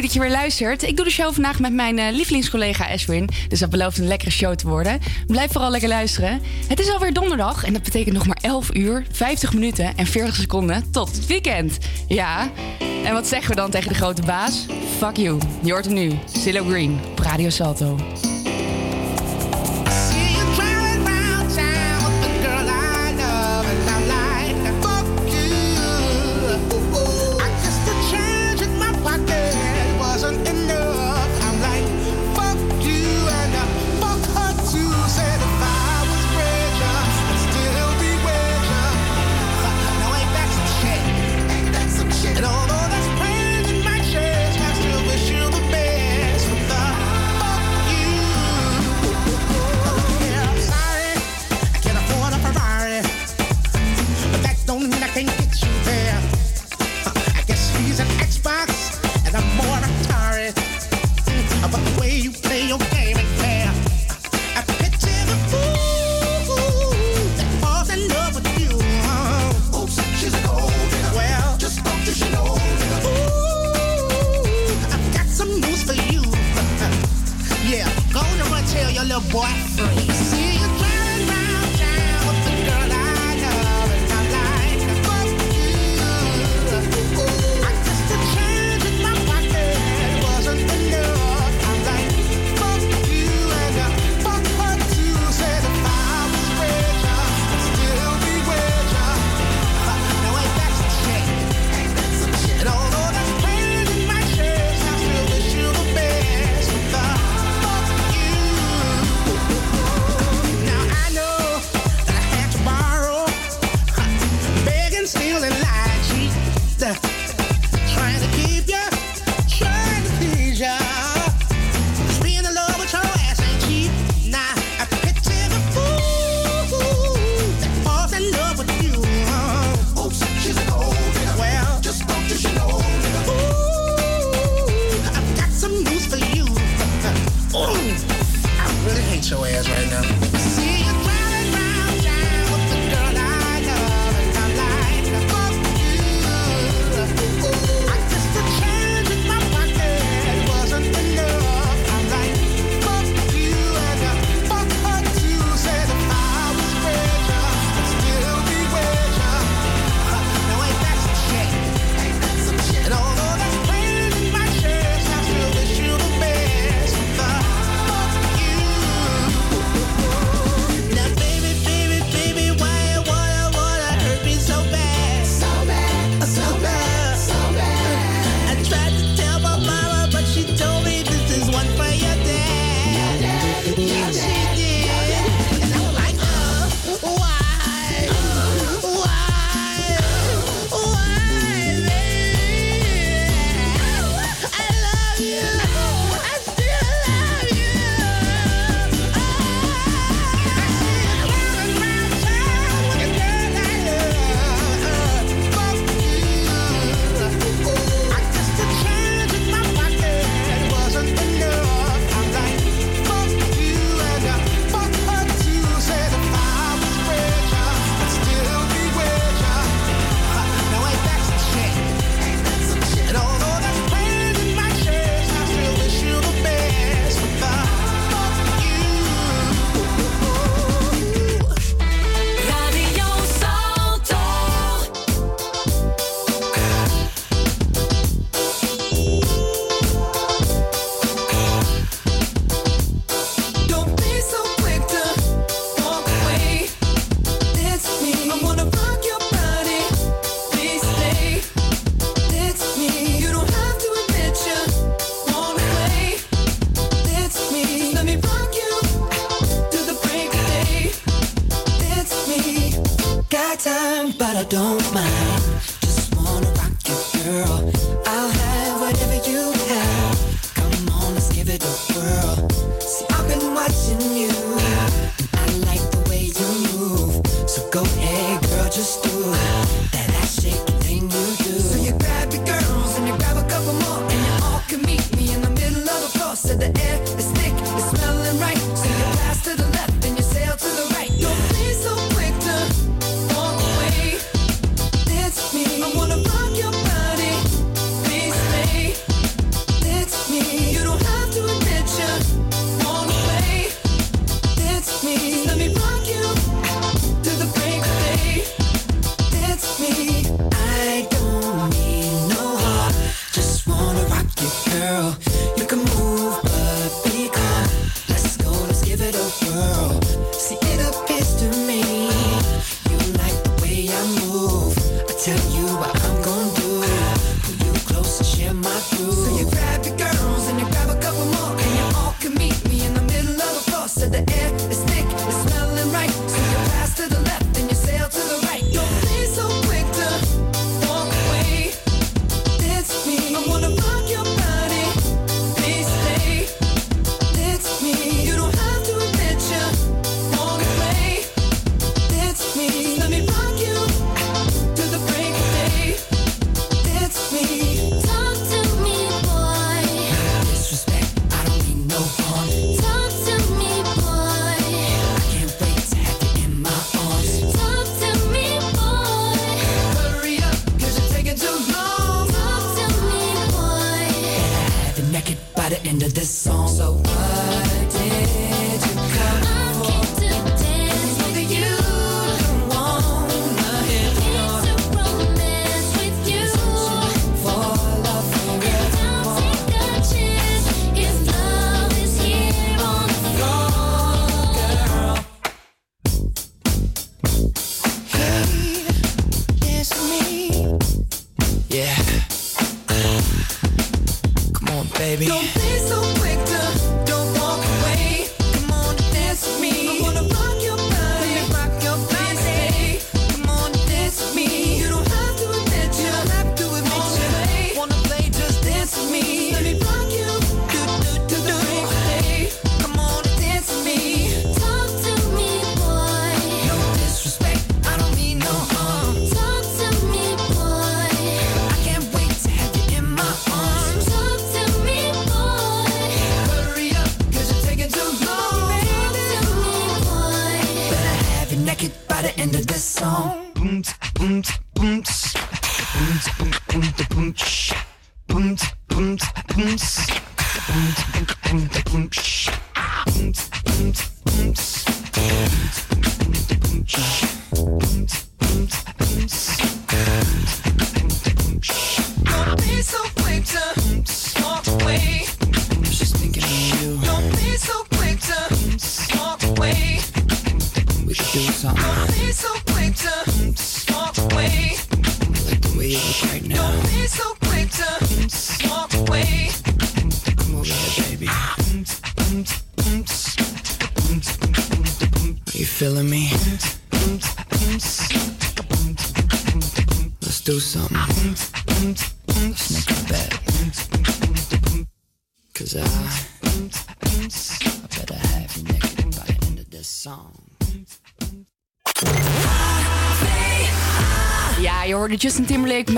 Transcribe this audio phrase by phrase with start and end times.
[0.00, 0.82] Leuk dat je weer luistert.
[0.82, 3.28] Ik doe de show vandaag met mijn uh, lievelingscollega Ashwin.
[3.48, 5.00] Dus dat belooft een lekkere show te worden.
[5.26, 6.40] Blijf vooral lekker luisteren.
[6.68, 10.34] Het is alweer donderdag en dat betekent nog maar 11 uur, 50 minuten en 40
[10.34, 11.78] seconden tot het weekend.
[12.06, 12.50] Ja,
[13.04, 14.66] en wat zeggen we dan tegen de grote baas?
[14.98, 15.38] Fuck you.
[15.62, 16.18] Je hoort hem nu.
[16.32, 17.96] Silo Green op Radio Salto.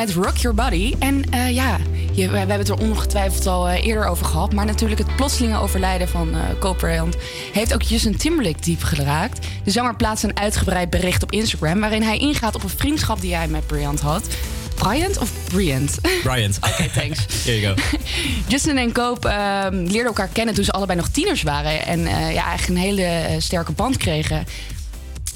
[0.06, 0.94] Met Rock Your Body.
[0.98, 1.78] En uh, ja,
[2.12, 4.52] je, we hebben het er ongetwijfeld al uh, eerder over gehad.
[4.52, 7.08] Maar natuurlijk het plotselinge overlijden van uh, Cole
[7.52, 9.46] heeft ook Justin Timberlake diep geraakt.
[9.64, 11.80] De zanger plaatste een uitgebreid bericht op Instagram...
[11.80, 14.24] waarin hij ingaat op een vriendschap die hij met Bryant had...
[14.74, 15.98] Bryant of Bryant?
[16.22, 16.56] Bryant.
[16.66, 17.18] Oké, okay, thanks.
[17.44, 17.82] Here you go.
[18.48, 21.86] Justin en Cope uh, leerden elkaar kennen toen ze allebei nog tieners waren.
[21.86, 24.46] En uh, ja, eigenlijk een hele sterke band kregen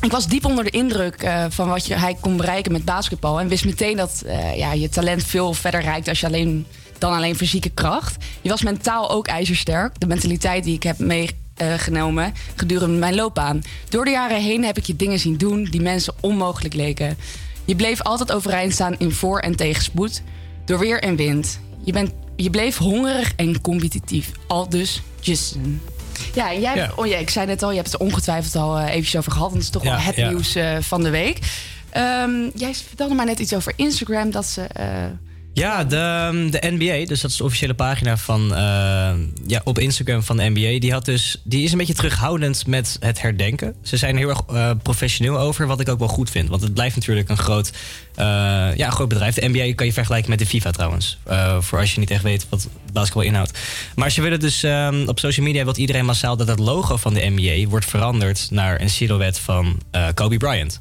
[0.07, 3.41] ik was diep onder de indruk uh, van wat je, hij kon bereiken met basketbal.
[3.41, 6.67] En wist meteen dat uh, ja, je talent veel verder reikt als je alleen,
[6.99, 8.25] dan alleen fysieke kracht.
[8.41, 10.01] Je was mentaal ook ijzersterk.
[10.01, 13.63] De mentaliteit die ik heb meegenomen gedurende mijn loopbaan.
[13.89, 17.19] Door de jaren heen heb ik je dingen zien doen die mensen onmogelijk leken.
[17.65, 20.23] Je bleef altijd overeind staan in voor- en tegenspoed.
[20.65, 21.61] Door weer en wind.
[21.85, 24.33] Je, bent, je bleef hongerig en competitief.
[24.47, 25.81] Al dus Justin.
[26.35, 28.89] Ja, en jij oh ja, ik zei net al, je hebt het ongetwijfeld al uh,
[28.89, 29.51] eventjes over gehad.
[29.51, 31.39] Want het is toch wel het nieuws uh, van de week.
[31.97, 34.67] Um, jij vertelde maar net iets over Instagram, dat ze...
[35.57, 38.59] Ja, de, ehm, de NBA, dus dat is de officiële pagina van, uh,
[39.47, 40.79] ja, op Instagram van de NBA.
[40.79, 43.75] Die, had dus, die is een beetje terughoudend met het herdenken.
[43.83, 46.49] Ze zijn er heel erg uh, professioneel over, wat ik ook wel goed vind.
[46.49, 47.71] Want het blijft natuurlijk een groot,
[48.19, 48.25] uh,
[48.75, 49.35] ja, groot bedrijf.
[49.35, 51.19] De NBA kan je vergelijken met de FIFA trouwens.
[51.61, 53.59] voor als je niet echt weet wat basketbal inhoudt.
[53.95, 57.15] Maar ze willen dus um, op social media, wil iedereen massaal dat het logo van
[57.15, 59.81] de NBA wordt veranderd naar een silhouet van
[60.15, 60.81] Kobe Bryant.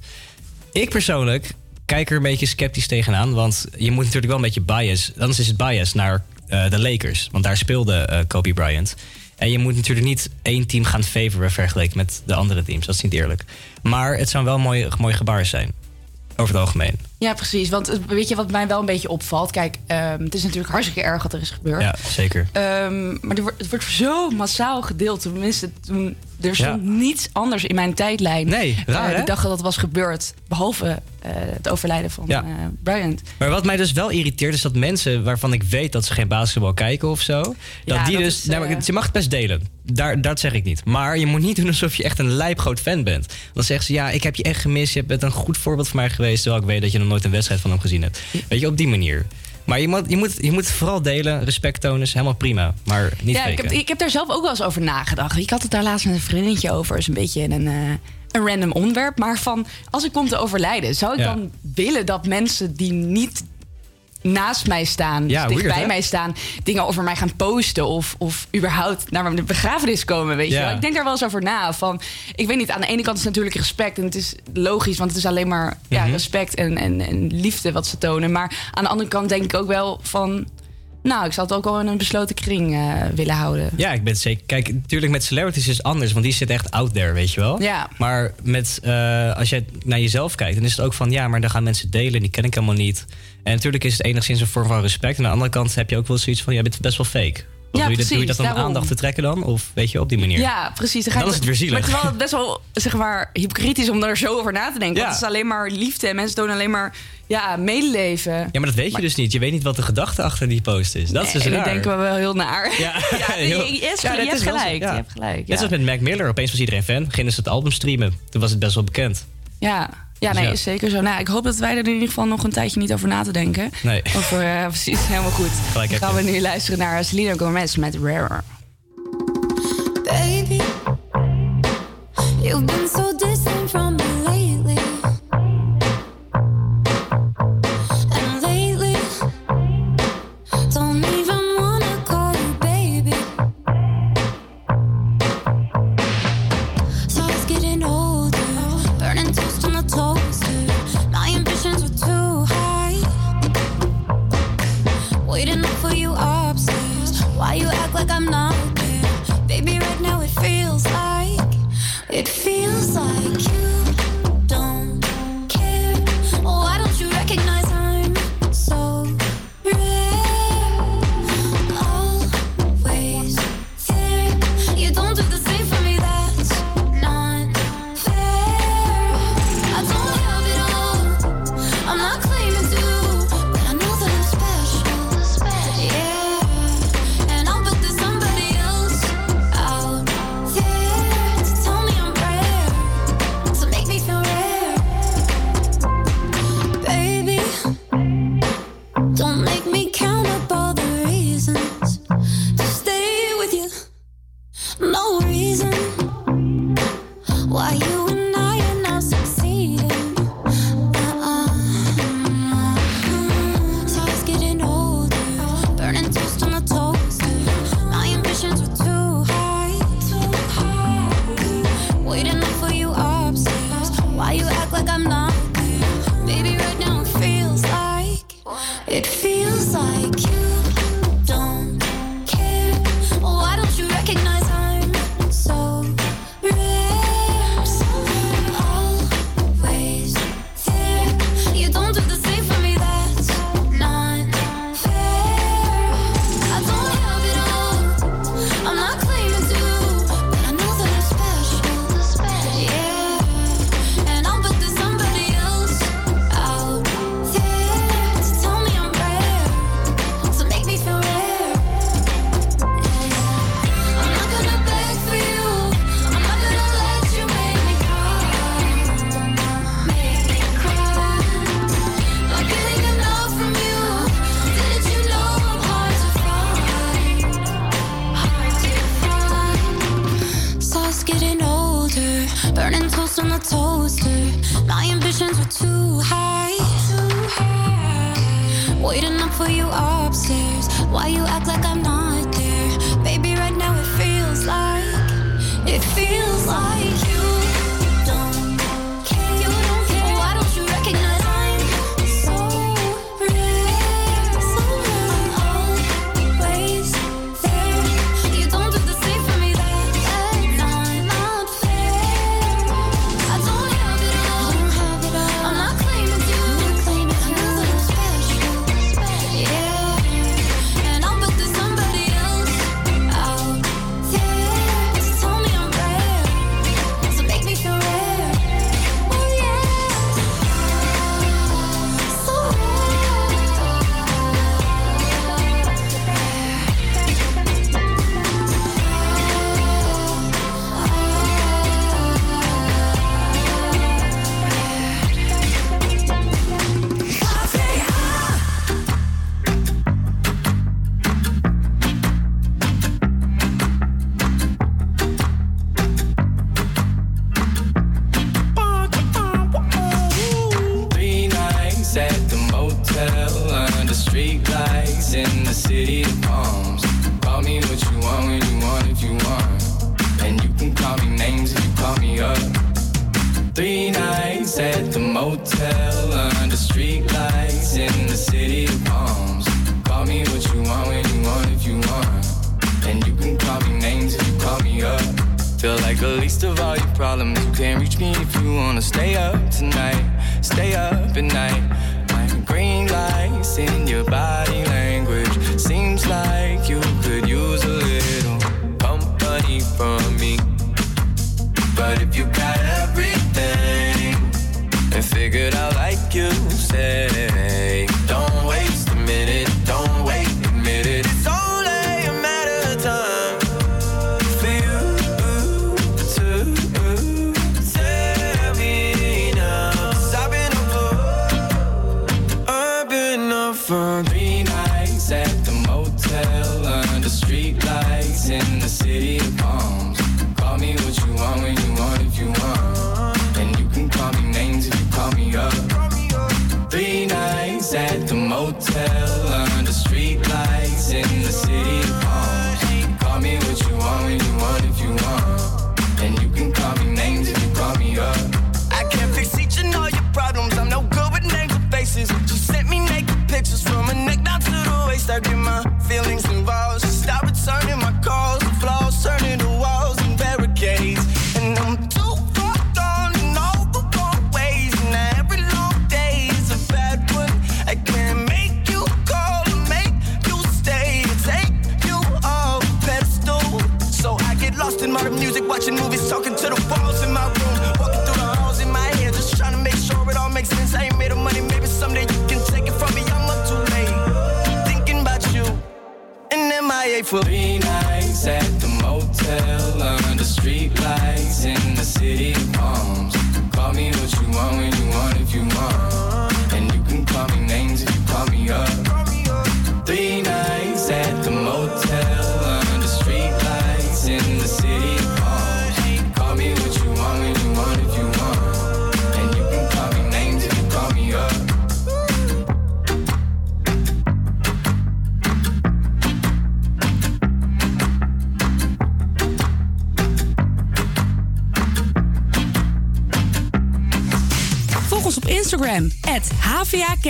[0.72, 1.53] Ik persoonlijk
[1.86, 3.34] kijk er een beetje sceptisch tegenaan.
[3.34, 5.12] Want je moet natuurlijk wel een beetje bias.
[5.18, 7.30] Anders is het bias naar uh, de Lakers.
[7.32, 8.96] Want daar speelde uh, Kobe Bryant.
[9.36, 12.86] En je moet natuurlijk niet één team gaan favoren vergeleken met de andere teams.
[12.86, 13.44] Dat is niet eerlijk.
[13.82, 15.74] Maar het zou wel een mooi, mooi gebaar zijn.
[16.38, 17.00] Over het algemeen.
[17.18, 17.70] Ja, precies.
[17.70, 19.51] Want weet je wat mij wel een beetje opvalt?
[19.51, 21.82] Kijk, ehm, het is natuurlijk hartstikke erg wat er is gebeurd.
[21.82, 22.48] Ja, zeker.
[22.51, 25.22] Ehm, maar wordt, het wordt zo massaal gedeeld.
[25.22, 26.15] Tenminste, toen,
[26.50, 28.48] er stond niets anders in mijn tijdlijn.
[28.48, 30.34] Nee, raar, eh, de dag dat dat was gebeurd.
[30.48, 32.44] Behalve eh, het overlijden van Ja.
[32.44, 32.50] eh,
[32.84, 33.22] Bryant.
[33.40, 36.28] Maar wat mij dus wel irriteert is dat mensen waarvan ik weet dat ze geen
[36.28, 38.38] basketbal kijken of zo, dat Ja, die dat dus.
[38.40, 39.68] is, nou, maar je mag het best delen.
[39.92, 40.86] Daar, dat zeg ik niet.
[40.86, 43.34] Maar je moet niet doen alsof je echt een lijpgroot fan bent.
[43.54, 44.94] Dan zeggen ze ja, ik heb je echt gemist.
[44.94, 46.42] Je bent een goed voorbeeld voor mij geweest.
[46.42, 48.20] Terwijl ik weet dat je nog nooit een wedstrijd van hem gezien hebt.
[48.48, 49.25] Weet je, op die manier.
[49.65, 52.74] Maar je moet, je moet, je moet vooral delen, respect tonen, is helemaal prima.
[52.86, 55.38] Maar niet Ja, ik heb, ik heb daar zelf ook wel eens over nagedacht.
[55.38, 56.98] Ik had het daar laatst met een vriendinnetje over.
[56.98, 57.89] is een beetje een, eh,
[58.31, 59.17] een random onderwerp.
[59.17, 60.95] Maar van, als ik kom te overlijden...
[60.95, 61.25] zou ik Ja.
[61.25, 63.43] dan willen dat mensen die niet
[64.25, 65.29] naast mij staan...
[65.29, 66.36] Ja, dicht bij mij staan...
[66.63, 67.88] dingen over mij gaan posten...
[67.88, 70.72] of, of überhaupt naar mijn begrafenis komen, weet je wel.
[70.72, 71.74] Ik denk daar wel eens over na.
[71.74, 72.01] Van,
[72.36, 73.98] ik weet niet, aan de ene kant is natuurlijk respect...
[73.98, 76.12] en het is logisch, want het is alleen maar ja, Mhm.
[76.12, 78.32] respect en, en, en liefde wat ze tonen.
[78.32, 80.48] Maar aan de andere kant denk ik ook wel van...
[81.03, 83.70] Nou, ik zal het ook wel in een besloten kring eh, willen houden.
[83.77, 84.44] Ja, ik ben zeker.
[84.46, 87.39] Kijk, natuurlijk met celebrities is het anders, want die zit echt out there, weet je
[87.39, 87.62] wel.
[87.62, 87.89] Ja.
[87.98, 91.41] Maar met, eh, als je naar jezelf kijkt, dan is het ook van ja, maar
[91.41, 93.05] dan gaan mensen delen, die ken ik helemaal niet.
[93.46, 95.14] En natuurlijk is het enigszins een vorm van respect.
[95.18, 97.06] En aan de andere kant heb je ook wel zoiets van, jij bent best wel
[97.06, 97.44] fake.
[97.72, 98.64] Ja, doe, je dat, doe je dat precies, om daarom.
[98.66, 99.44] aandacht te trekken dan?
[99.44, 100.40] Of weet je, op die manier?
[100.40, 101.04] Ja, precies.
[101.04, 101.74] Dan, ga Dan je- is het weer zielig.
[101.74, 104.80] Maar terwijl het best wel, zeg maar, hypocriet is om daar zo over na te
[104.80, 104.98] denken.
[104.98, 105.02] Ja.
[105.02, 106.96] Want het is alleen maar liefde en mensen tonen alleen maar
[107.28, 108.34] ja, medeleven.
[108.34, 109.32] Ja, maar dat weet je dus niet.
[109.32, 111.10] Je weet niet wat de gedachte achter die post is.
[111.10, 111.60] Dat is dus en raar.
[111.68, 112.72] ik denk wel wel heel naar.
[112.80, 114.82] Ja, Ja, heel- je, je, je, Ja, je dat hebt is wel zo, gelijk.
[114.82, 115.48] Je hebt gelijk.
[115.48, 116.28] Net zoals met Mac Miller.
[116.30, 117.12] Opeens was iedereen fan.
[117.12, 118.14] Gingen ze het album streamen.
[118.30, 119.25] Toen was het best wel bekend.
[119.60, 119.90] Ja,
[120.25, 121.01] ja Dus nee, is zeker zo.
[121.01, 123.24] Nou, ik hoop dat wij er in ieder geval nog een tijdje niet over na
[123.24, 123.72] te denken.
[123.84, 124.01] Nee.
[124.17, 125.51] Over, eh, precies, helemaal goed.
[125.72, 128.44] Gelijk Dan gaan we nu luisteren naar Selena Gomez met Rarer.
[130.03, 130.62] Baby,
[132.41, 134.04] you've been so distant from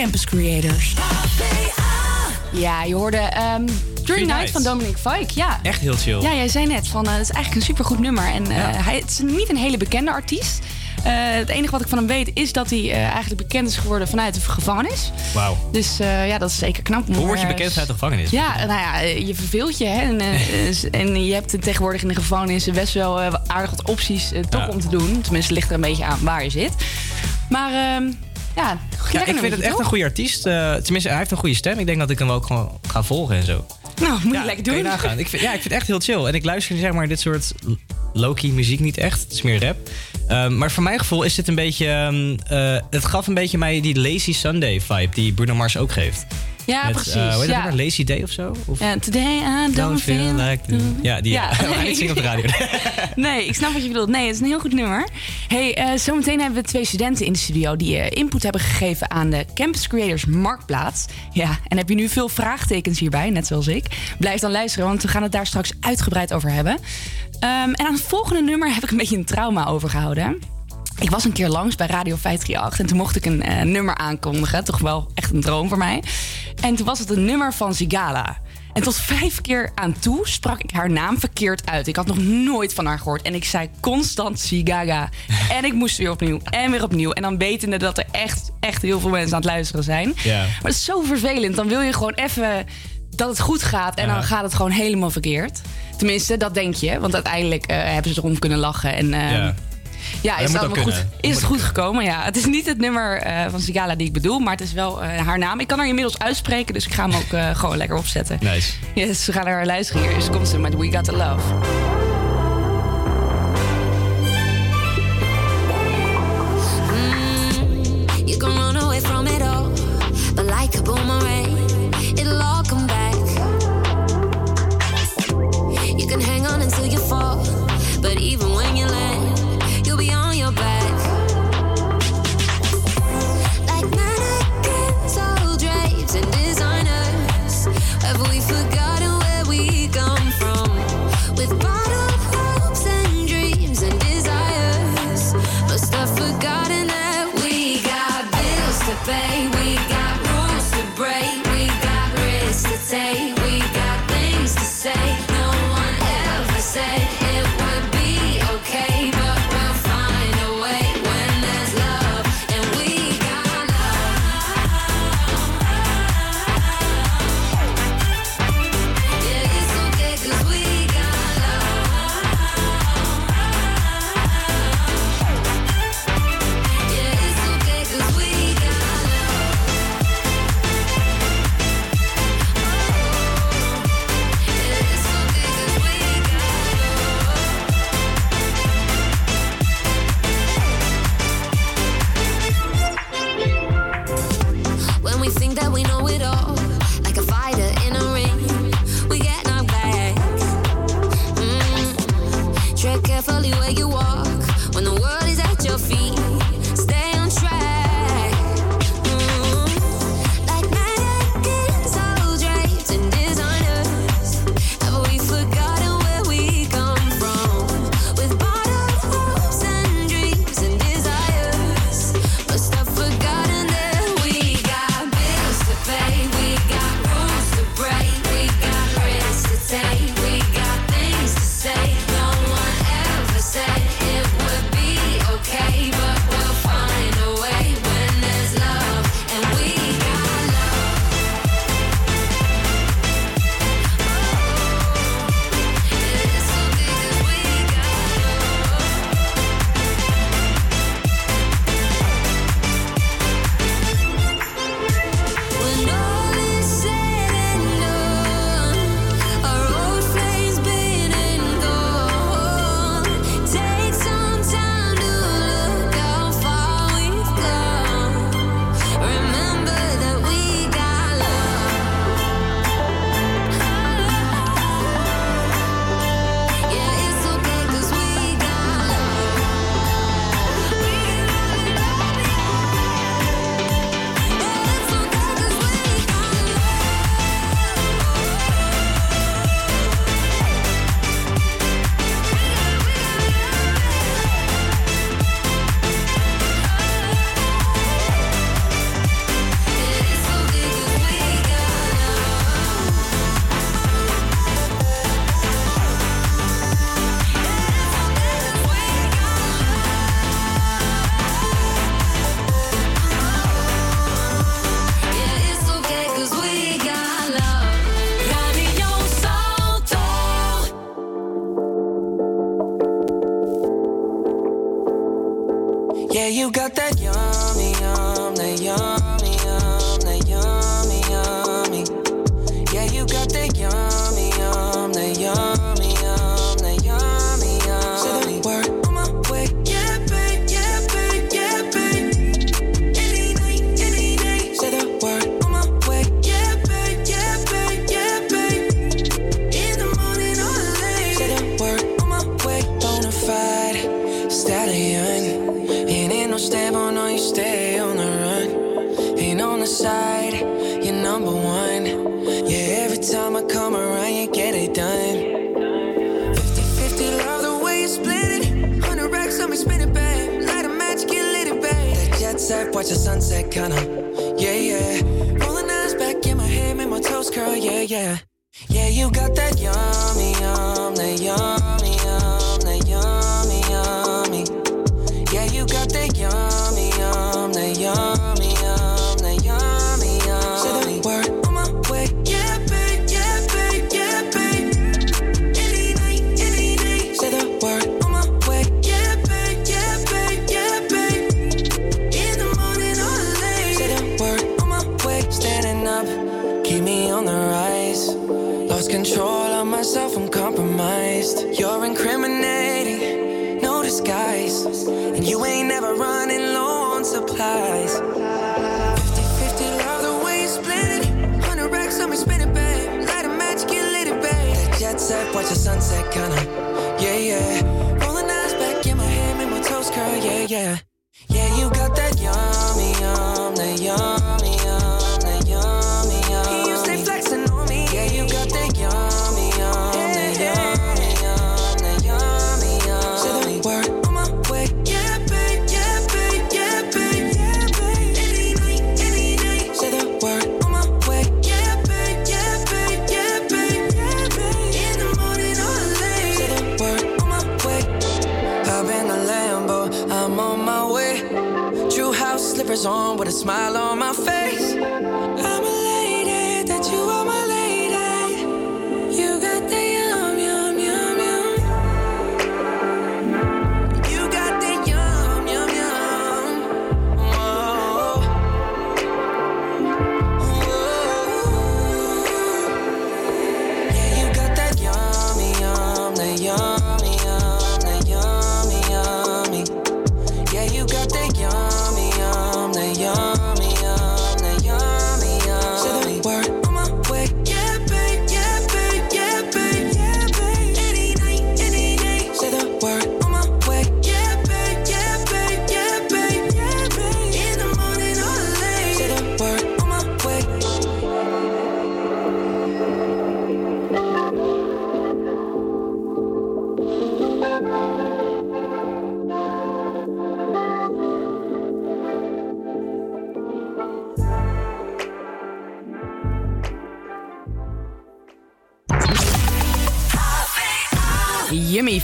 [0.06, 0.94] Campus Creators.
[2.52, 3.64] Ja, je hoorde ehm
[4.04, 5.32] Dream Night van Dominic Fike.
[5.34, 5.58] Ja.
[5.62, 6.20] Echt heel chill.
[6.20, 8.24] Ja, jij zei net van, eh, het is eigenlijk een supergoed nummer.
[8.26, 8.70] En eh, Ja.
[8.82, 10.58] hij het is niet een hele bekende artiest.
[11.02, 14.08] Eh, het enige wat ik van hem weet is dat hij eigenlijk bekend is geworden
[14.08, 15.10] vanuit de gevangenis.
[15.34, 15.56] Wauw.
[15.72, 17.06] Dus ja, dat is zeker knap.
[17.06, 18.30] Hoe word je bekend eh, uit de gevangenis?
[18.30, 19.86] Ja, nou ja, je verveelt je.
[19.86, 20.00] Hè?
[20.00, 24.60] En, eh, en je hebt tegenwoordig in de gevangenis best wel aardig wat opties toch
[24.60, 24.68] Ja.
[24.68, 25.20] om te doen.
[25.20, 26.72] Tenminste, ligt er een beetje aan waar je zit.
[27.48, 28.10] Maar ehm,
[28.56, 28.78] ja,
[29.18, 30.46] Ja, ik vind het echt een goede artiest.
[30.46, 31.78] Eh, tenminste, hij heeft een goede stem.
[31.78, 33.66] Ik denk dat ik hem ook gewoon ga volgen en zo.
[34.00, 34.76] Nou, moet ja, je lekker doen.
[34.76, 35.14] je.
[35.16, 36.24] Ik vind, ja, ik vind het echt heel chill.
[36.24, 37.52] En ik luister zeg maar dit soort
[38.12, 39.22] low-key muziek niet echt.
[39.22, 39.76] Het is meer rap.
[40.28, 41.86] Ehm, maar voor mijn gevoel is dit een beetje...
[41.86, 45.92] ehm, eh, het gaf een beetje mij die Lazy Sunday vibe die Bruno Mars ook
[45.92, 46.26] geeft.
[46.66, 47.14] Ja, Met, precies.
[47.14, 47.84] eh, hoe heet dat ja.
[47.84, 48.54] Lazy Day of zo?
[48.66, 49.36] Of Ja, today
[49.68, 50.60] I don't, feel like...
[51.02, 51.54] Ja, die ja.
[51.94, 52.44] Zingen op de radio.
[53.16, 54.08] Nee, ik snap wat je bedoelt.
[54.08, 55.08] Nee, het is een heel goed nummer.
[55.48, 59.10] Hey, eh, zometeen hebben we twee studenten in de studio die eh, input hebben gegeven
[59.10, 61.04] aan de Campus Creators Marktplaats.
[61.32, 63.84] Ja, en heb je nu veel vraagtekens hierbij, net zoals ik?
[64.18, 66.78] Blijf dan luisteren, want we gaan het daar straks uitgebreid over hebben.
[67.40, 70.38] Ehm, en aan het volgende nummer heb ik een beetje een trauma overgehouden.
[71.00, 73.94] Ik was een keer langs bij Radio 538 en toen mocht ik een eh, nummer
[73.94, 74.64] aankondigen.
[74.64, 76.02] Toch wel echt een droom voor mij.
[76.60, 78.36] En toen was het een nummer van Sigala.
[78.72, 81.86] En tot vijf keer aan toe sprak ik haar naam verkeerd uit.
[81.86, 83.22] Ik had nog nooit van haar gehoord.
[83.22, 85.08] En ik zei constant Sigaga.
[85.50, 87.10] En ik moest weer opnieuw en weer opnieuw.
[87.12, 90.12] En dan wetende dat er echt, echt heel veel mensen aan het luisteren zijn.
[90.22, 90.38] Ja.
[90.40, 91.56] Maar het is zo vervelend.
[91.56, 92.66] Dan wil je gewoon even
[93.10, 93.98] dat het goed gaat.
[93.98, 94.14] En Ja.
[94.14, 95.60] dan gaat het gewoon helemaal verkeerd.
[95.96, 97.00] Tenminste, dat denk je.
[97.00, 98.94] Want uiteindelijk eh, hebben ze erom kunnen lachen.
[98.94, 99.54] En eh, Ja.
[100.22, 102.04] Ja, is, allemaal goed, is het goed gekomen?
[102.04, 104.72] Ja, het is niet het nummer eh, van Sigala die ik bedoel, maar het is
[104.72, 105.60] wel eh, haar naam.
[105.60, 108.38] Ik kan haar inmiddels uitspreken, dus ik ga hem ook eh, gewoon lekker opzetten.
[108.40, 108.72] Nice.
[108.94, 110.14] Yes, we gaan naar haar luisteren hier.
[110.14, 111.54] Dus komt ze met We Got The Love.
[118.24, 119.26] You can run away from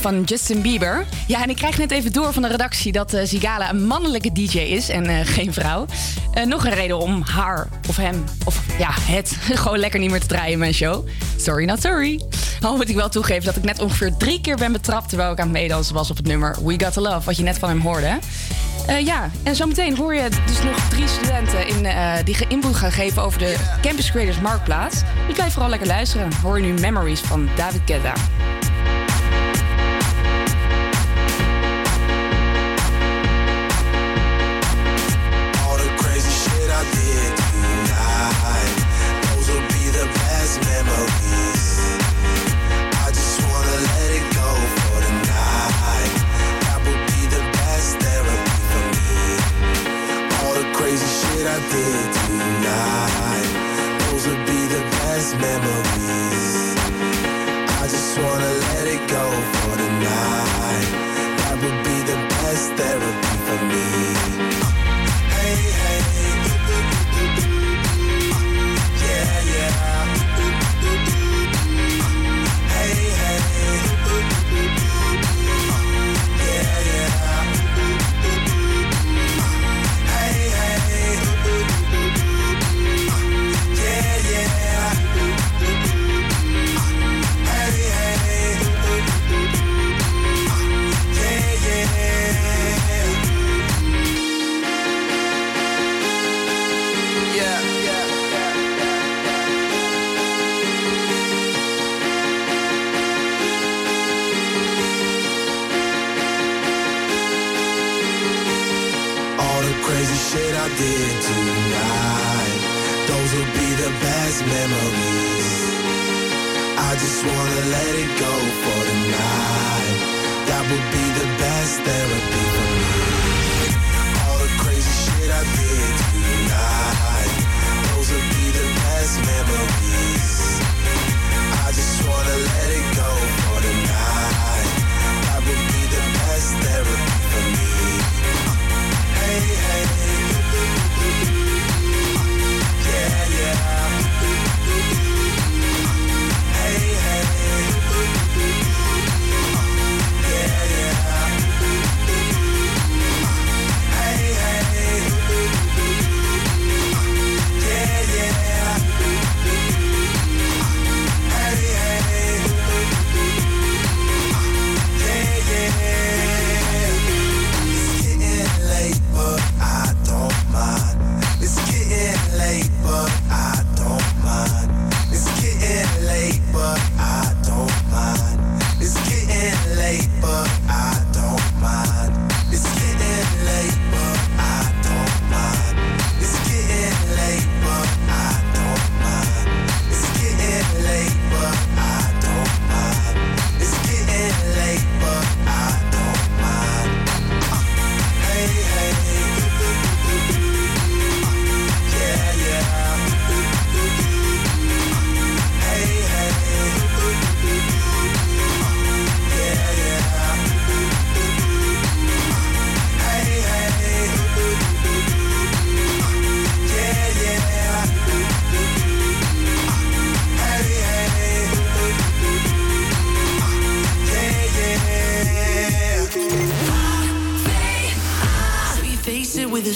[0.02, 1.04] van Justin Bieber.
[1.26, 4.32] Ja, en ik krijg net even door van de redactie dat eh, Zigala een mannelijke
[4.32, 5.86] DJ is en eh, geen vrouw.
[6.32, 10.20] Eh, nog een reden om haar of hem, of ja, het, gewoon lekker niet meer
[10.20, 11.08] te draaien in mijn show.
[11.36, 12.20] Sorry, not sorry.
[12.60, 15.38] Al moet ik wel toegeven dat ik net ongeveer drie keer ben betrapt terwijl ik
[15.38, 17.68] aan het meedansen was op het nummer We Got To Love, wat je net van
[17.68, 18.18] hem hoorde.
[18.86, 22.92] Eh, ja, en zometeen hoor je dus nog drie studenten in, eh, die input gaan
[22.92, 25.00] geven over de Campus Creators Marktplaats.
[25.26, 26.32] Dus blijf vooral lekker luisteren.
[26.42, 28.12] Hoor je nu Memories van David Guetta.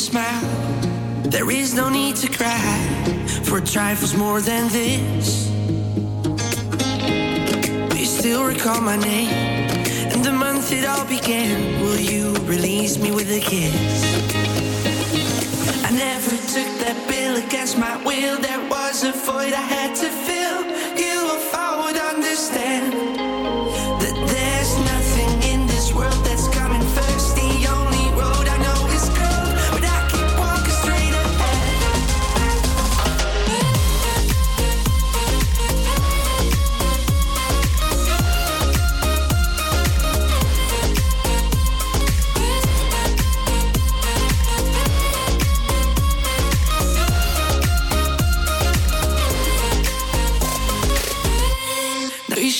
[0.07, 0.47] Smile.
[1.25, 2.71] There is no need to cry
[3.43, 5.49] for trifles more than this.
[7.91, 9.33] Do you still recall my name
[10.13, 11.57] and the month it all began?
[11.83, 13.75] Will you release me with a kiss?
[15.89, 18.39] I never took that bill against my will.
[18.39, 20.36] There was a void I had to fill.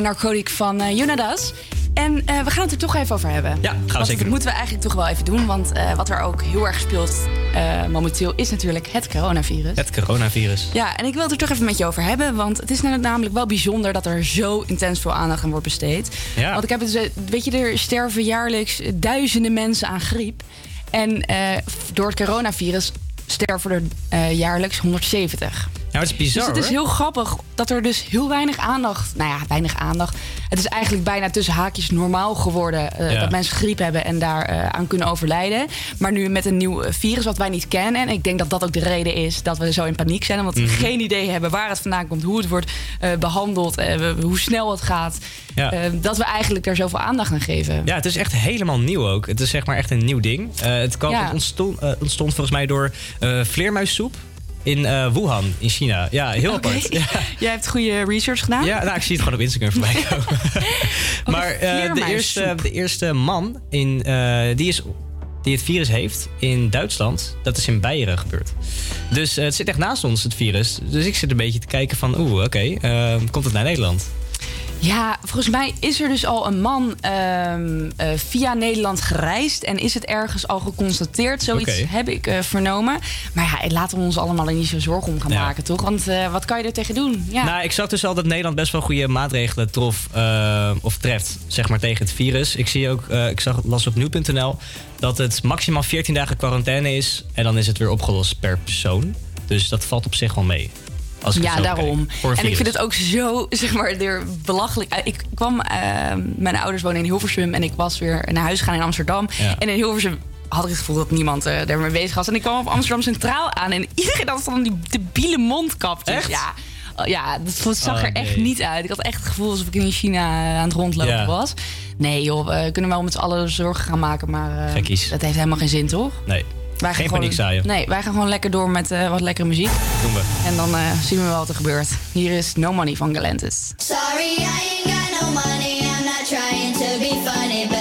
[0.00, 1.52] Hoorde Narcotic van eh Yunadas.
[1.94, 3.58] En eh, we gaan het er toch even over hebben.
[3.60, 4.28] Ja, gaan we Want zeker Dat doen.
[4.28, 5.46] moeten we eigenlijk toch wel even doen.
[5.46, 7.14] Want eh, wat er ook heel erg speelt
[7.90, 9.76] momenteel is natuurlijk het coronavirus.
[9.76, 10.68] Het coronavirus.
[10.72, 12.34] Ja, en ik wil het er toch even met je over hebben.
[12.34, 16.16] Want het is namelijk wel bijzonder dat er zo intens veel aandacht aan wordt besteed.
[16.36, 16.50] Ja.
[16.52, 20.42] Want ik heb het, weet je, er sterven jaarlijks duizenden mensen aan griep.
[20.90, 21.24] En
[21.92, 22.92] door het coronavirus
[23.26, 25.68] sterven er jaarlijks 170.
[25.90, 26.72] Het is bizar dus het is hoor.
[26.84, 29.16] heel grappig dat er dus heel weinig aandacht...
[29.16, 30.16] Nou ja, weinig aandacht.
[30.48, 32.92] Het is eigenlijk bijna tussen haakjes normaal geworden...
[32.98, 33.20] eh, Ja.
[33.20, 35.66] dat mensen griep hebben en daar eh, aan kunnen overlijden.
[35.98, 38.02] Maar nu met een nieuw eh, virus wat wij niet kennen...
[38.02, 40.38] en ik denk dat dat ook de reden is dat we zo in paniek zijn...
[40.38, 40.70] omdat we Mhm.
[40.70, 42.22] geen idee hebben waar het vandaan komt...
[42.22, 42.70] hoe het wordt
[43.00, 45.18] eh, behandeld, eh, hoe snel het gaat...
[45.54, 45.72] Ja.
[45.92, 47.82] dat we eigenlijk er zoveel aandacht aan geven.
[47.84, 49.26] Ja, het is echt helemaal nieuw ook.
[49.26, 50.60] Het is zeg maar echt een nieuw ding.
[50.60, 51.30] Het, kwam, Ja.
[51.32, 52.90] ontstond, ontstond volgens mij door
[53.42, 54.14] vleermuissoep
[54.62, 56.08] in eh, Wuhan in China.
[56.10, 56.92] Ja, heel apart.
[56.92, 57.06] Ja.
[57.38, 58.64] Jij hebt goede research gedaan?
[58.64, 60.40] Ja, nou, ik zie het gewoon op Instagram voorbij komen.
[61.26, 64.82] maar eh, de, eerste, de eerste man in, eh, die, is,
[65.42, 68.52] die het virus heeft in Duitsland, dat is in Beieren gebeurd.
[69.10, 70.78] Dus het zit echt naast ons, het virus.
[70.82, 72.74] Dus ik zit een beetje te kijken van, oeh, oké,
[73.30, 74.10] komt het naar Nederland?
[74.80, 79.62] Ja, volgens mij is er dus al een man ehm, eh, via Nederland gereisd.
[79.62, 81.42] En is het ergens al geconstateerd.
[81.42, 82.98] Zoiets heb ik eh, vernomen.
[83.34, 85.40] Maar ja, laten we ons allemaal er niet zo zorgen om gaan Ja.
[85.40, 85.80] maken, toch?
[85.82, 87.26] Want eh, wat kan je er tegen doen?
[87.30, 87.44] Ja.
[87.44, 90.08] Nou, ik zag dus al dat Nederland best wel goede maatregelen trof
[90.82, 92.56] of treft, zeg maar, tegen het virus.
[92.56, 94.56] Ik zie ook, ik zag, las op nu.nl
[94.98, 97.24] dat het maximaal 14 dagen quarantaine is.
[97.34, 99.14] En dan is het weer opgelost per persoon.
[99.46, 100.70] Dus dat valt op zich wel mee.
[101.22, 102.06] Als ik het ja, daarom.
[102.36, 104.92] En ik vind het ook zo, zeg maar, weer belachelijk.
[104.92, 105.78] Eh, Ik kwam, eh,
[106.36, 109.28] mijn ouders wonen in Hilversum en ik was weer naar huis gegaan in Amsterdam.
[109.38, 109.54] Ja.
[109.58, 110.18] En in Hilversum
[110.48, 112.28] had ik het gevoel dat niemand eh daarmee bezig was.
[112.28, 116.14] En ik kwam op Amsterdam Centraal aan en iedereen had van die debiele mondkapjes.
[116.16, 116.28] Echt?
[116.28, 116.52] Ja.
[116.96, 118.44] Oh, Ja, dat zag Oh, er echt nee.
[118.44, 118.82] niet uit.
[118.84, 121.54] Ik had echt het gevoel alsof ik in China aan het rondlopen was.
[121.96, 125.08] Nee joh, we kunnen wel met z'n allen zorgen gaan maken, maar Gekkies.
[125.10, 126.12] dat heeft helemaal geen zin, toch?
[126.26, 126.44] Nee,
[126.80, 127.66] Wij Geen gaan paniek gewoon, zaaien.
[127.66, 129.70] Nee, wij gaan gewoon lekker door met eh, wat lekkere muziek.
[130.02, 130.20] doen we.
[130.46, 131.88] En dan eh, zien we wel wat er gebeurt.
[132.12, 133.72] Hier is No Money van Galantis.
[133.76, 135.78] Sorry, I ain't got no money.
[135.80, 137.79] I'm not trying to be funny, but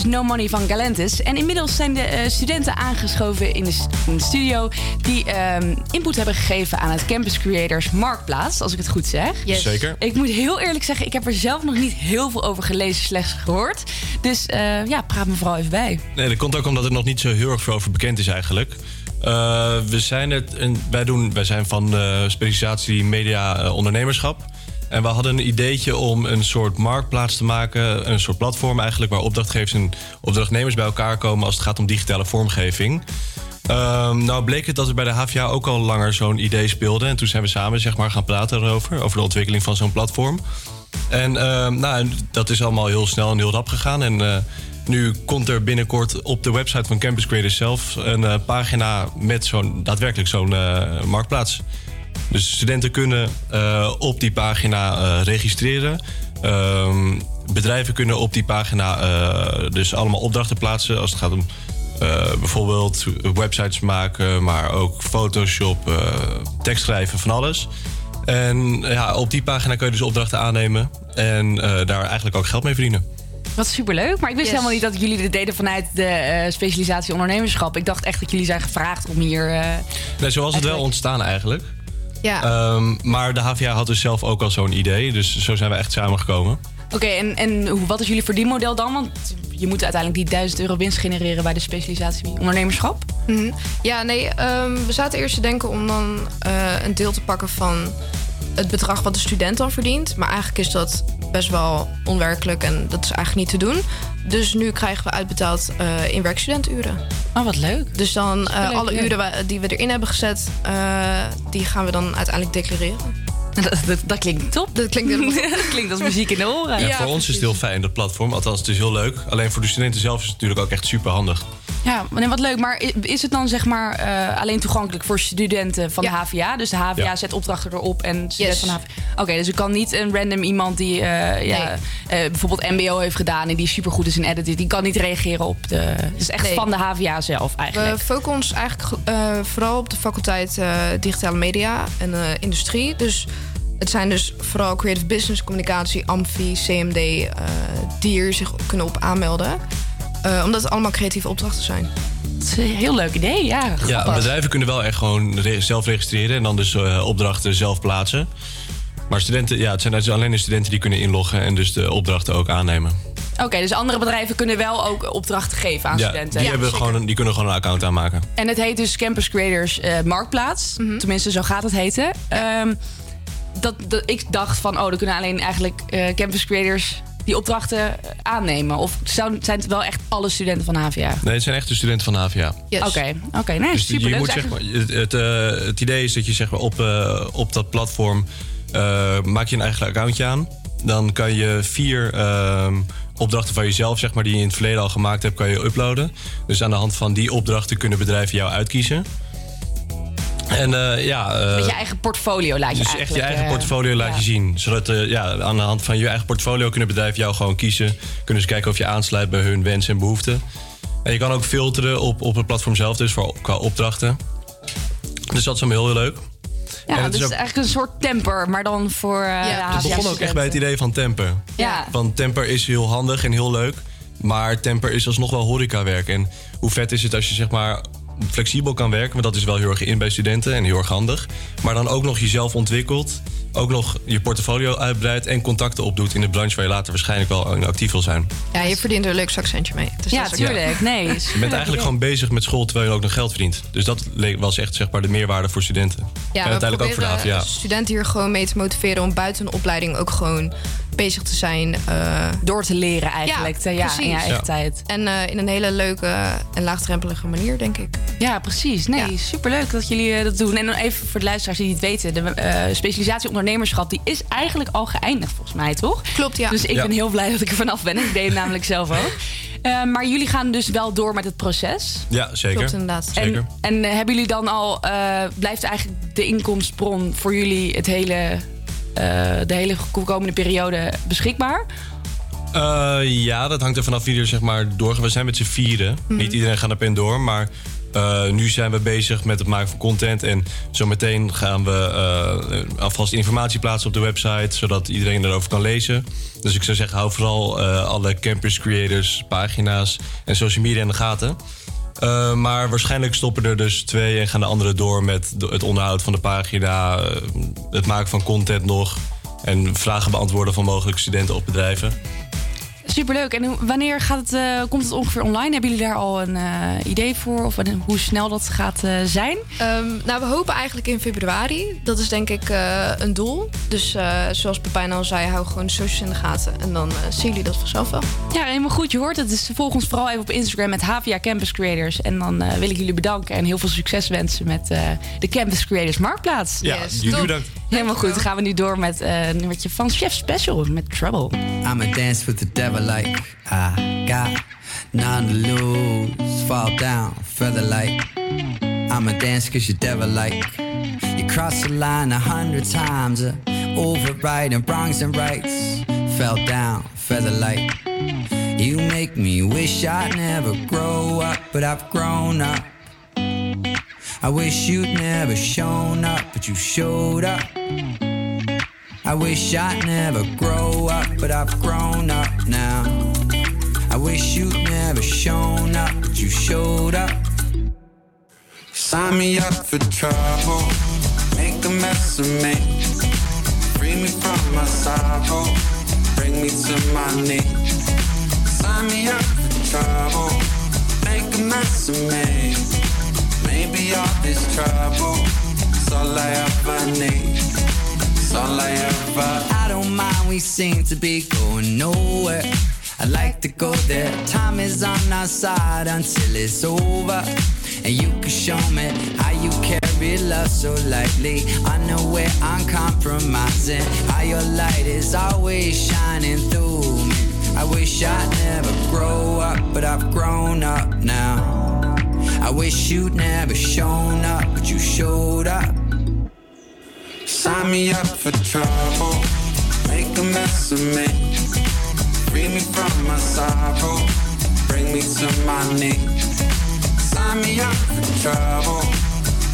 [0.00, 1.22] zojuist No Money van Galantis.
[1.22, 4.68] En inmiddels zijn de eh, studenten aangeschoven in de, st- in de studio...
[5.00, 9.30] die ehm, input hebben gegeven aan het Campus Creators Marktplaats, als ik het goed zeg.
[9.44, 9.62] Yes.
[9.62, 9.96] Zeker.
[9.98, 13.04] Ik moet heel eerlijk zeggen, ik heb er zelf nog niet heel veel over gelezen,
[13.04, 13.82] slechts gehoord.
[14.20, 16.00] Dus eh, ja, praat me vooral even bij.
[16.14, 18.26] Nee, dat komt ook omdat er nog niet zo heel erg veel over bekend is
[18.26, 18.76] eigenlijk.
[19.20, 24.43] Eh, we zijn het, en wij, doen, wij zijn van eh, specialisatie media ondernemerschap.
[24.94, 28.10] En we hadden een ideetje om een soort marktplaats te maken.
[28.10, 29.90] Een soort platform eigenlijk waar opdrachtgevers en
[30.20, 33.02] opdrachtnemers bij elkaar komen als het gaat om digitale vormgeving.
[33.66, 37.06] Ehm, nou bleek het dat er bij de HVA ook al langer zo'n idee speelde.
[37.06, 39.92] En toen zijn we samen zeg maar, gaan praten erover, over de ontwikkeling van zo'n
[39.92, 40.40] platform.
[41.08, 44.02] En ehm, nou, dat is allemaal heel snel en heel rap gegaan.
[44.02, 44.36] En eh,
[44.86, 49.44] nu komt er binnenkort op de website van Campus Creators zelf een eh, pagina met
[49.44, 51.60] zo'n daadwerkelijk zo'n eh, marktplaats.
[52.34, 56.04] Dus studenten kunnen eh, op die pagina eh, registreren.
[56.42, 57.18] Ehm,
[57.52, 61.46] bedrijven kunnen op die pagina eh, dus allemaal opdrachten plaatsen als het gaat om
[62.00, 63.04] eh, bijvoorbeeld
[63.34, 65.96] websites maken, maar ook Photoshop, eh
[66.62, 67.68] tekst schrijven, van alles.
[68.24, 72.46] En ja, op die pagina kun je dus opdrachten aannemen en eh, daar eigenlijk ook
[72.46, 73.04] geld mee verdienen.
[73.54, 74.20] Wat superleuk.
[74.20, 74.56] Maar ik wist Yes.
[74.58, 77.76] helemaal niet dat jullie dit deden vanuit de eh, specialisatie ondernemerschap.
[77.76, 79.50] Ik dacht echt dat jullie zijn gevraagd om hier...
[79.54, 79.66] eh,
[80.20, 81.62] Nee, zo was het wel ontstaan eigenlijk.
[82.24, 82.42] Ja.
[82.42, 85.76] Ehm, maar de HVA had dus zelf ook al zo'n idee, dus zo zijn we
[85.76, 86.58] echt samengekomen.
[86.90, 88.92] Oké, en, en wat is jullie verdienmodel dan?
[88.92, 89.10] Want
[89.50, 93.04] je moet uiteindelijk die 1000 euro winst genereren bij de specialisatie ondernemerschap.
[93.26, 93.50] Mhm.
[93.82, 97.48] Ja, nee, ehm, we zaten eerst te denken om dan eh, een deel te pakken
[97.48, 97.92] van
[98.54, 100.16] het bedrag wat de student dan verdient.
[100.16, 103.82] Maar eigenlijk is dat best wel onwerkelijk en dat is eigenlijk niet te doen.
[104.28, 106.98] Dus nu krijgen we uitbetaald eh, in werkstudenturen.
[107.34, 107.98] Oh, wat leuk.
[107.98, 112.16] Dus dan eh, alle uren die we erin hebben gezet, eh, die gaan we dan
[112.16, 113.23] uiteindelijk declareren.
[113.62, 114.68] Dat, dat, dat klinkt top.
[114.72, 116.80] Dat klinkt helemaal dat klinkt als muziek in de oren.
[116.80, 118.32] Ja, Ja, voor ons is het heel fijn, dat platform.
[118.32, 119.18] Althans, het is heel leuk.
[119.28, 121.42] Alleen voor de studenten zelf is het natuurlijk ook echt super handig.
[121.84, 122.58] Ja, en wat leuk.
[122.58, 126.10] Maar is het dan zeg maar eh, alleen toegankelijk voor studenten van Ja.
[126.10, 126.56] de HVA?
[126.56, 127.16] Dus de HVA Ja.
[127.16, 128.58] zet opdrachten erop en studenten Yes.
[128.58, 129.22] van de HVA.
[129.22, 131.78] Oké, dus ik kan niet een random iemand die eh, ja, eh,
[132.30, 135.68] bijvoorbeeld MBO heeft gedaan en die supergoed is in editing, die kan niet reageren op
[135.68, 135.76] de.
[135.76, 136.54] Het is echt Nee.
[136.54, 137.98] van de HVA zelf We eigenlijk.
[138.00, 142.96] focussen ons eigenlijk eh, vooral op de faculteit eh, digitale media en eh, industrie.
[142.96, 143.26] Dus
[143.78, 147.28] het zijn dus vooral creative business, communicatie, amfi, CMD, eh,
[148.00, 149.58] die hier zich kunnen op aanmelden.
[150.22, 151.88] Eh, omdat het allemaal creatieve opdrachten zijn.
[152.22, 153.74] Dat is een heel leuk idee, ja.
[153.86, 157.80] Ja, bedrijven kunnen wel echt gewoon re- zelf registreren en dan dus eh, opdrachten zelf
[157.80, 158.28] plaatsen.
[159.08, 161.90] Maar studenten, ja, het zijn dus alleen de studenten die kunnen inloggen en dus de
[161.92, 162.92] opdrachten ook aannemen.
[163.42, 166.40] Oké, dus andere bedrijven kunnen wel ook opdrachten geven aan Ja, studenten.
[166.40, 168.22] die, hebben gewoon een, die kunnen gewoon een account aanmaken.
[168.34, 170.74] En het heet dus Campus Creators eh, Marktplaats.
[170.78, 170.98] Mhm.
[170.98, 172.10] Tenminste, zo gaat het heten.
[172.28, 172.74] Ehm,
[173.60, 177.78] dat, dat, ik dacht van, oh, dan kunnen alleen eigenlijk eh, Campus Creators die opdrachten
[177.78, 178.76] eh, aannemen.
[178.76, 181.14] Of zou, zijn het wel echt alle studenten van HVA?
[181.22, 182.54] Nee, het zijn echt de studenten van de HVA.
[182.68, 182.80] Yes.
[182.88, 185.14] Oké, oké, nee, Dus je moet, Het is zeg maar, eigenlijk- het, het,
[185.60, 188.26] eh, het idee is dat je zeg maar, op, eh, op dat platform
[188.72, 190.48] eh, maak je een eigen accountje aan.
[190.84, 192.74] Dan kan je vier ehm,
[193.16, 195.64] opdrachten van jezelf, zeg maar, die je in het verleden al gemaakt hebt, kan je
[195.64, 196.12] uploaden.
[196.46, 199.04] Dus aan de hand van die opdrachten kunnen bedrijven jou uitkiezen.
[200.48, 203.50] En eh, ja, eh, Met je eigen portfolio laat je dus echt je eigen eh,
[203.50, 204.14] portfolio laat ja.
[204.14, 204.58] je zien.
[204.58, 207.96] Zodat eh, ja, aan de hand van je eigen portfolio kunnen bedrijven jou gewoon kiezen.
[208.24, 210.42] Kunnen ze kijken of je aansluit bij hun wensen en behoeften.
[211.02, 214.16] En je kan ook filteren op, op het platform zelf, dus voor, qua opdrachten.
[215.32, 216.16] Dus dat is allemaal heel, heel leuk.
[216.86, 219.74] Ja, En het dus is ook- eigenlijk een soort temper, maar dan voor eh Ja,
[219.74, 221.34] het begon ook echt bij het idee van Temper.
[221.56, 221.86] Ja.
[221.90, 223.74] Van Temper is heel handig en heel leuk.
[224.20, 226.08] Maar Temper is alsnog wel horecawerk.
[226.08, 226.28] En
[226.60, 227.80] hoe vet is het als je zeg maar
[228.30, 229.12] flexibel kan werken.
[229.12, 231.26] Want dat is wel heel erg in bij studenten en heel erg handig.
[231.62, 233.20] Maar dan ook nog jezelf ontwikkelt.
[233.56, 237.28] Ook nog je portfolio uitbreidt en contacten opdoet in de branche waar je later waarschijnlijk
[237.28, 238.26] wel in actief wil zijn.
[238.52, 239.88] Ja, je verdient er een leuk zakcentje mee.
[240.02, 240.80] Dus Ja, dat is ook- tuurlijk.
[240.80, 243.62] Nee, Je bent eigenlijk gewoon bezig met school terwijl je ook nog geld verdient.
[243.70, 244.04] Dus dat
[244.38, 245.98] was echt zeg maar de meerwaarde voor studenten.
[245.98, 246.06] Ja,
[246.40, 247.40] en we uiteindelijk ook voor de HVA.
[247.40, 250.52] studenten hier gewoon mee te motiveren om buiten een opleiding ook gewoon
[250.96, 251.76] bezig te zijn.
[251.86, 253.54] eh, door te leren eigenlijk.
[253.56, 254.40] Ja, te- ja, in je eigen Ja.
[254.40, 254.82] tijd.
[254.86, 256.14] en eh, in een hele leuke
[256.54, 257.88] en laagdrempelige manier, denk ik.
[258.18, 258.86] Ja, precies.
[258.86, 259.16] Nee, Ja.
[259.18, 260.56] superleuk dat jullie eh, dat doen.
[260.56, 262.14] En dan even voor de luisteraars die het weten.
[262.14, 266.02] De eh, specialisatie ondernemerschap die is eigenlijk al geëindigd volgens mij, toch?
[266.14, 266.50] Klopt, ja.
[266.50, 266.82] Dus ik Ja.
[266.82, 267.96] ben heel blij dat ik er vanaf ben.
[267.98, 269.12] Ik deed het namelijk zelf ook.
[269.64, 271.96] Eh, maar jullie gaan dus wel door met het proces.
[272.08, 272.56] Ja, zeker.
[272.58, 273.10] Klopt inderdaad.
[273.14, 273.36] Zeker.
[273.60, 277.86] En, en eh, hebben jullie dan al, eh, blijft eigenlijk de inkomstbron voor jullie het
[277.86, 278.38] hele, eh,
[278.94, 281.66] de hele komende periode beschikbaar?
[282.52, 285.02] Eh, ja, dat hangt er vanaf wie er zeg maar doorgaat.
[285.02, 285.98] We zijn met z'n vieren.
[286.06, 286.18] Mhm.
[286.18, 287.48] Niet iedereen gaat naar pen door, maar
[287.94, 290.22] Eh, nu zijn we bezig met het maken van content.
[290.22, 291.90] En zometeen gaan we
[292.50, 294.56] eh, alvast informatie plaatsen op de website.
[294.56, 296.06] Zodat iedereen erover kan lezen.
[296.40, 300.88] Dus ik zou zeggen, hou vooral eh, alle campus creators, pagina's en social media in
[300.88, 301.36] de gaten.
[302.04, 306.02] Eh, maar waarschijnlijk stoppen er dus twee en gaan de anderen door met het onderhoud
[306.02, 307.16] van de pagina, eh,
[307.70, 308.96] het maken van content nog
[309.44, 311.92] en vragen beantwoorden van mogelijke studenten of bedrijven.
[312.86, 313.32] Superleuk.
[313.32, 315.52] En wanneer gaat het, eh, komt het ongeveer online?
[315.52, 317.44] Hebben jullie daar al een eh, idee voor?
[317.44, 319.36] Of wanneer- hoe snel dat gaat eh, zijn?
[319.58, 321.80] Ehm, nou, we hopen eigenlijk in februari.
[321.84, 323.50] Dat is denk ik eh, een doel.
[323.68, 326.60] Dus eh, zoals Pepijn al zei, hou gewoon de socials in de gaten.
[326.60, 328.02] En dan zien jullie dat vanzelf wel.
[328.32, 328.92] Ja, helemaal goed.
[328.92, 329.28] Je hoort het.
[329.28, 332.00] Dus volg ons vooral even op Instagram met HVA Campus Creators.
[332.02, 334.80] En dan eh, wil ik jullie bedanken en heel veel succes wensen met eh,
[335.18, 336.58] de Campus Creators Marktplaats.
[336.60, 337.20] Ja, Yes, jullie top.
[337.20, 337.48] bedankt.
[337.74, 338.10] Helemaal goed.
[338.10, 341.38] Dan gaan we nu door met eh, een nummertje van Chef Special met Trouble.
[341.38, 344.42] I'ma dance with the devil like I got
[344.90, 346.44] none to lose.
[346.46, 348.04] Fall down, feather like
[348.96, 350.48] I'ma dance cause you devil like
[351.16, 353.32] You cross the line a hundred times, uh,
[353.76, 355.84] overriding wrongs and rights.
[356.16, 357.70] Fell down, feather like
[358.58, 362.73] You make me wish I'd never grow up, but I've grown up.
[364.24, 367.46] I wish you'd never shown up, but you showed up.
[369.04, 372.84] I wish I'd never grow up, but I've grown up now.
[373.90, 377.12] I wish you'd never shown up, but you showed up.
[378.72, 380.64] Sign me up for trouble,
[381.36, 382.54] make a mess of me.
[383.76, 385.44] Free me from my sorrow,
[386.16, 387.92] bring me to my knees.
[388.48, 390.30] Sign me up for trouble,
[391.04, 393.03] make a mess of me.
[393.54, 395.14] Maybe all this trouble
[395.78, 397.38] is all I ever need.
[398.18, 399.32] It's all I ever.
[399.62, 402.42] I don't mind, we seem to be going nowhere.
[402.98, 404.10] I like to go there.
[404.26, 407.22] Time is on our side until it's over.
[407.84, 408.88] And you can show me
[409.18, 411.44] how you carry love so lightly.
[411.64, 413.86] Unaware, uncompromising.
[414.10, 417.14] How your light is always shining through me.
[417.56, 421.73] I wish I'd never grow up, but I've grown up now.
[422.40, 425.74] I wish you'd never shown up, but you showed up.
[427.26, 429.16] Sign me up for trouble,
[429.88, 431.06] make a mess of me.
[432.30, 433.98] Free me from my sorrow,
[434.68, 436.42] bring me to my knees.
[437.02, 438.82] Sign me up for trouble,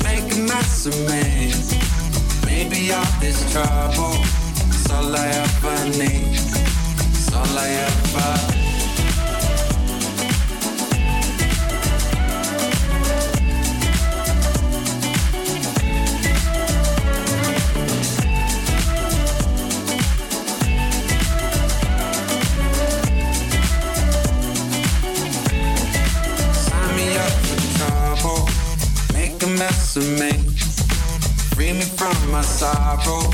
[0.05, 1.53] make a mess of me.
[2.47, 4.14] Maybe all this trouble
[4.71, 6.39] is all I ever need.
[7.12, 8.70] It's all I ever.
[29.61, 30.33] Mess of me.
[31.55, 33.29] Free me from my sorrow,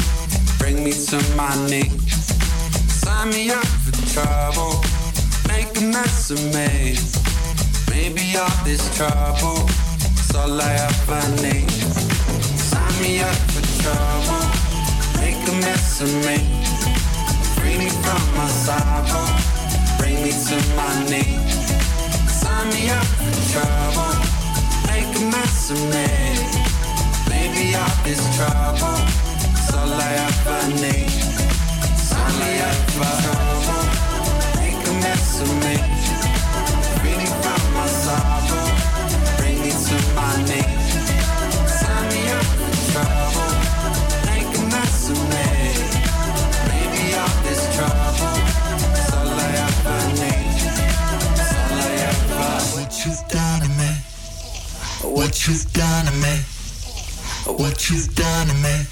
[0.58, 2.34] bring me to my knees.
[2.90, 4.74] Sign me up for trouble,
[5.46, 6.98] make a mess of me.
[7.94, 9.70] Maybe all this trouble
[10.18, 11.70] is all I ever need.
[12.70, 14.42] Sign me up for trouble,
[15.22, 16.38] make a mess of me.
[17.54, 19.26] Free me from my sorrow,
[20.00, 21.54] bring me to my knees.
[22.42, 24.35] Sign me up for trouble,
[24.96, 26.08] make a mess of me.
[27.28, 28.96] Maybe all this trouble
[29.60, 31.10] is all I ever need.
[32.08, 33.84] Sign me up for trouble,
[34.60, 35.74] make a mess of me.
[36.96, 37.45] Free
[57.58, 58.86] What you've done to me.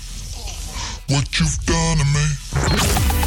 [1.08, 3.23] What you've done to me.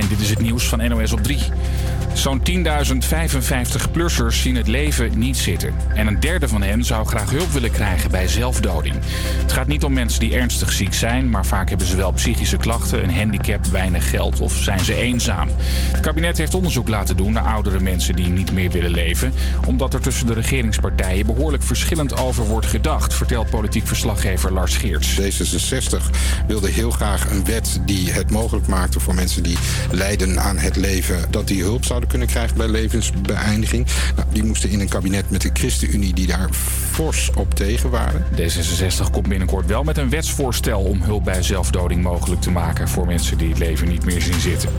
[0.00, 1.38] En dit is het nieuws van NOS op 3.
[2.12, 5.74] Zo'n 10.055 plussers zien het leven niet zitten.
[5.94, 8.94] En een derde van hen zou graag hulp willen krijgen bij zelfdoding.
[9.40, 12.56] Het gaat niet om mensen die ernstig ziek zijn, maar vaak hebben ze wel psychische
[12.56, 15.48] klachten, een handicap, weinig geld of zijn ze eenzaam.
[15.92, 19.32] Het kabinet heeft onderzoek laten doen naar oudere mensen die niet meer willen leven,
[19.66, 25.20] omdat er tussen de regeringspartijen behoorlijk verschillend over wordt gedacht, vertelt politiek verslaggever Lars Geerts.
[25.20, 25.96] D66
[26.46, 29.56] wilde heel graag een wet die het mogelijk maakte voor mensen die
[29.90, 33.86] lijden aan het leven, dat die hulp zouden kunnen krijgen bij levensbeëindiging.
[34.16, 36.48] Nou, die moesten in een kabinet met de ChristenUnie die daar
[36.90, 38.24] fors op tegen waren.
[38.36, 43.06] D66 komt binnenkort wel met een wetsvoorstel om hulp bij zelfdoding mogelijk te maken voor
[43.06, 44.70] mensen die niet meer zien zitten.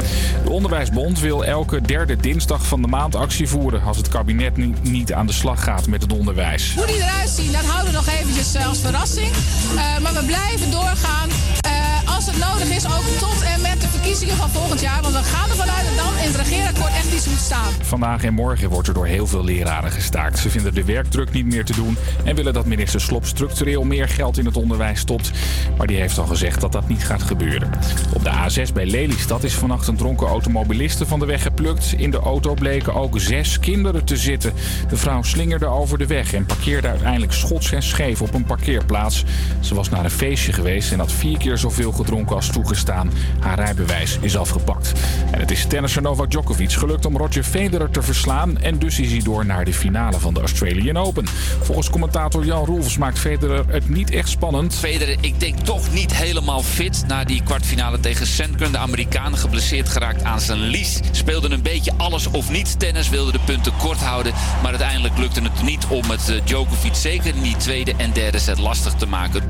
[0.44, 4.74] De Onderwijsbond wil elke derde dinsdag van de maand actie voeren als het kabinet ni-
[4.82, 6.74] niet aan de slag gaat met het onderwijs.
[6.76, 9.32] Hoe die eruit zien, dat houden we nog eventjes eh, als verrassing.
[9.76, 11.30] Eh, maar we blijven doorgaan.
[11.60, 15.02] eh, als het nodig is, ook tot en met verkiezingen van volgend jaar.
[15.02, 17.72] Want we gaan ervan uit dat dan in het regeerakkoord echt iets moet staan.
[17.82, 20.40] Vandaag en morgen wordt er door heel veel leraren gestaakt.
[20.40, 24.10] Ze vinden de werkdruk niet meer te doen en willen dat minister Slop structureel meer
[24.10, 25.32] geld in het onderwijs stopt.
[25.78, 27.72] Maar die heeft al gezegd dat dat niet gaat gebeuren.
[28.14, 31.94] Op de A6 bij Lelystad is vannacht een dronken automobiliste van de weg geplukt.
[31.98, 34.54] In de auto bleken ook zes kinderen te zitten.
[34.90, 39.24] De vrouw slingerde over de weg en parkeerde uiteindelijk schots en scheef op een parkeerplaats.
[39.60, 43.12] Ze was naar een feestje geweest en had vier keer zoveel gedronken als toegestaan.
[43.40, 44.92] Haar rijbewijs is afgepakt.
[45.32, 48.58] En het is tennisser Novak Djokovic gelukt om Roger Federer te verslaan.
[48.58, 51.28] En dus is hij door naar de finale van de Australian Open.
[51.62, 54.76] Volgens commentator Jan Roelfs maakt Federer het niet echt spannend.
[54.76, 58.72] Federer, ik denk toch niet helemaal fit na die kwartfinale tegen Sandgren.
[58.72, 61.00] De Amerikaan geblesseerd geraakt aan zijn lies.
[61.12, 64.34] Speelde een beetje alles of niets tennis, wilde de punten kort houden.
[64.62, 68.40] Maar uiteindelijk lukte het niet om het eh, Djokovic zeker in die tweede en derde
[68.40, 69.44] set lastig te maken.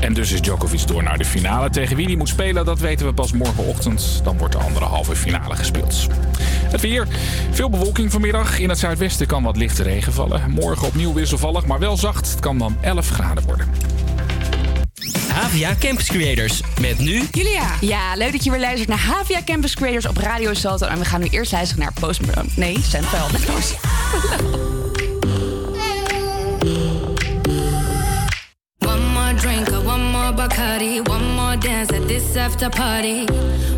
[0.00, 1.70] En dus is Djokovic door naar de finale.
[1.70, 3.85] Tegen wie hij moet spelen, dat weten we pas morgenochtend.
[4.22, 6.06] Dan wordt de andere halve finale gespeeld.
[6.70, 7.06] Het weer.
[7.50, 8.58] Veel bewolking vanmiddag.
[8.58, 10.50] In het zuidwesten kan wat lichte regen vallen.
[10.50, 12.30] Morgen opnieuw wisselvallig, maar wel zacht.
[12.30, 13.68] Het kan dan 11 graden worden.
[15.32, 16.60] Havia Campus Creators.
[16.80, 17.22] Met nu...
[17.30, 17.74] Julia.
[17.80, 20.86] Ja, leuk dat je weer luistert naar Havia Campus Creators op Radio Salto.
[20.86, 22.48] En we gaan nu eerst luisteren naar Post Malone.
[22.54, 23.04] Nee, Sam.
[28.78, 33.26] One more drink one more Bacardi, one more dance at this after party.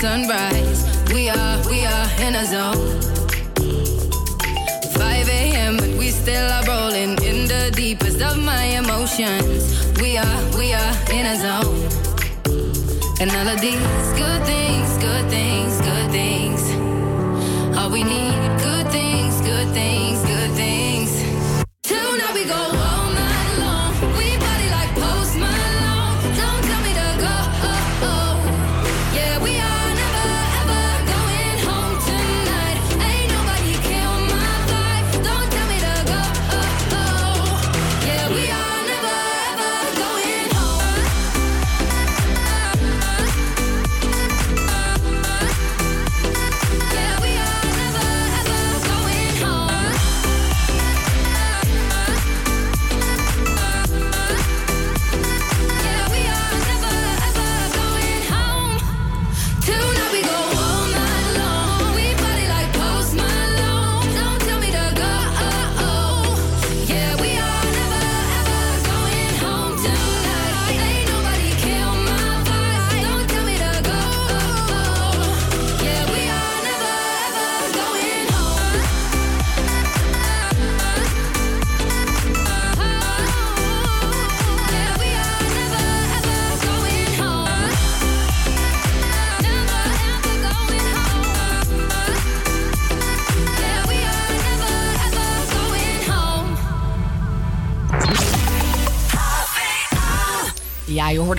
[0.00, 0.84] sunrise.
[1.12, 3.00] We are, we are in a zone.
[4.92, 5.76] 5 a.m.
[5.76, 9.62] but we still are rolling in the deepest of my emotions.
[10.00, 11.80] We are, we are in a zone.
[13.20, 14.73] And all of these good things,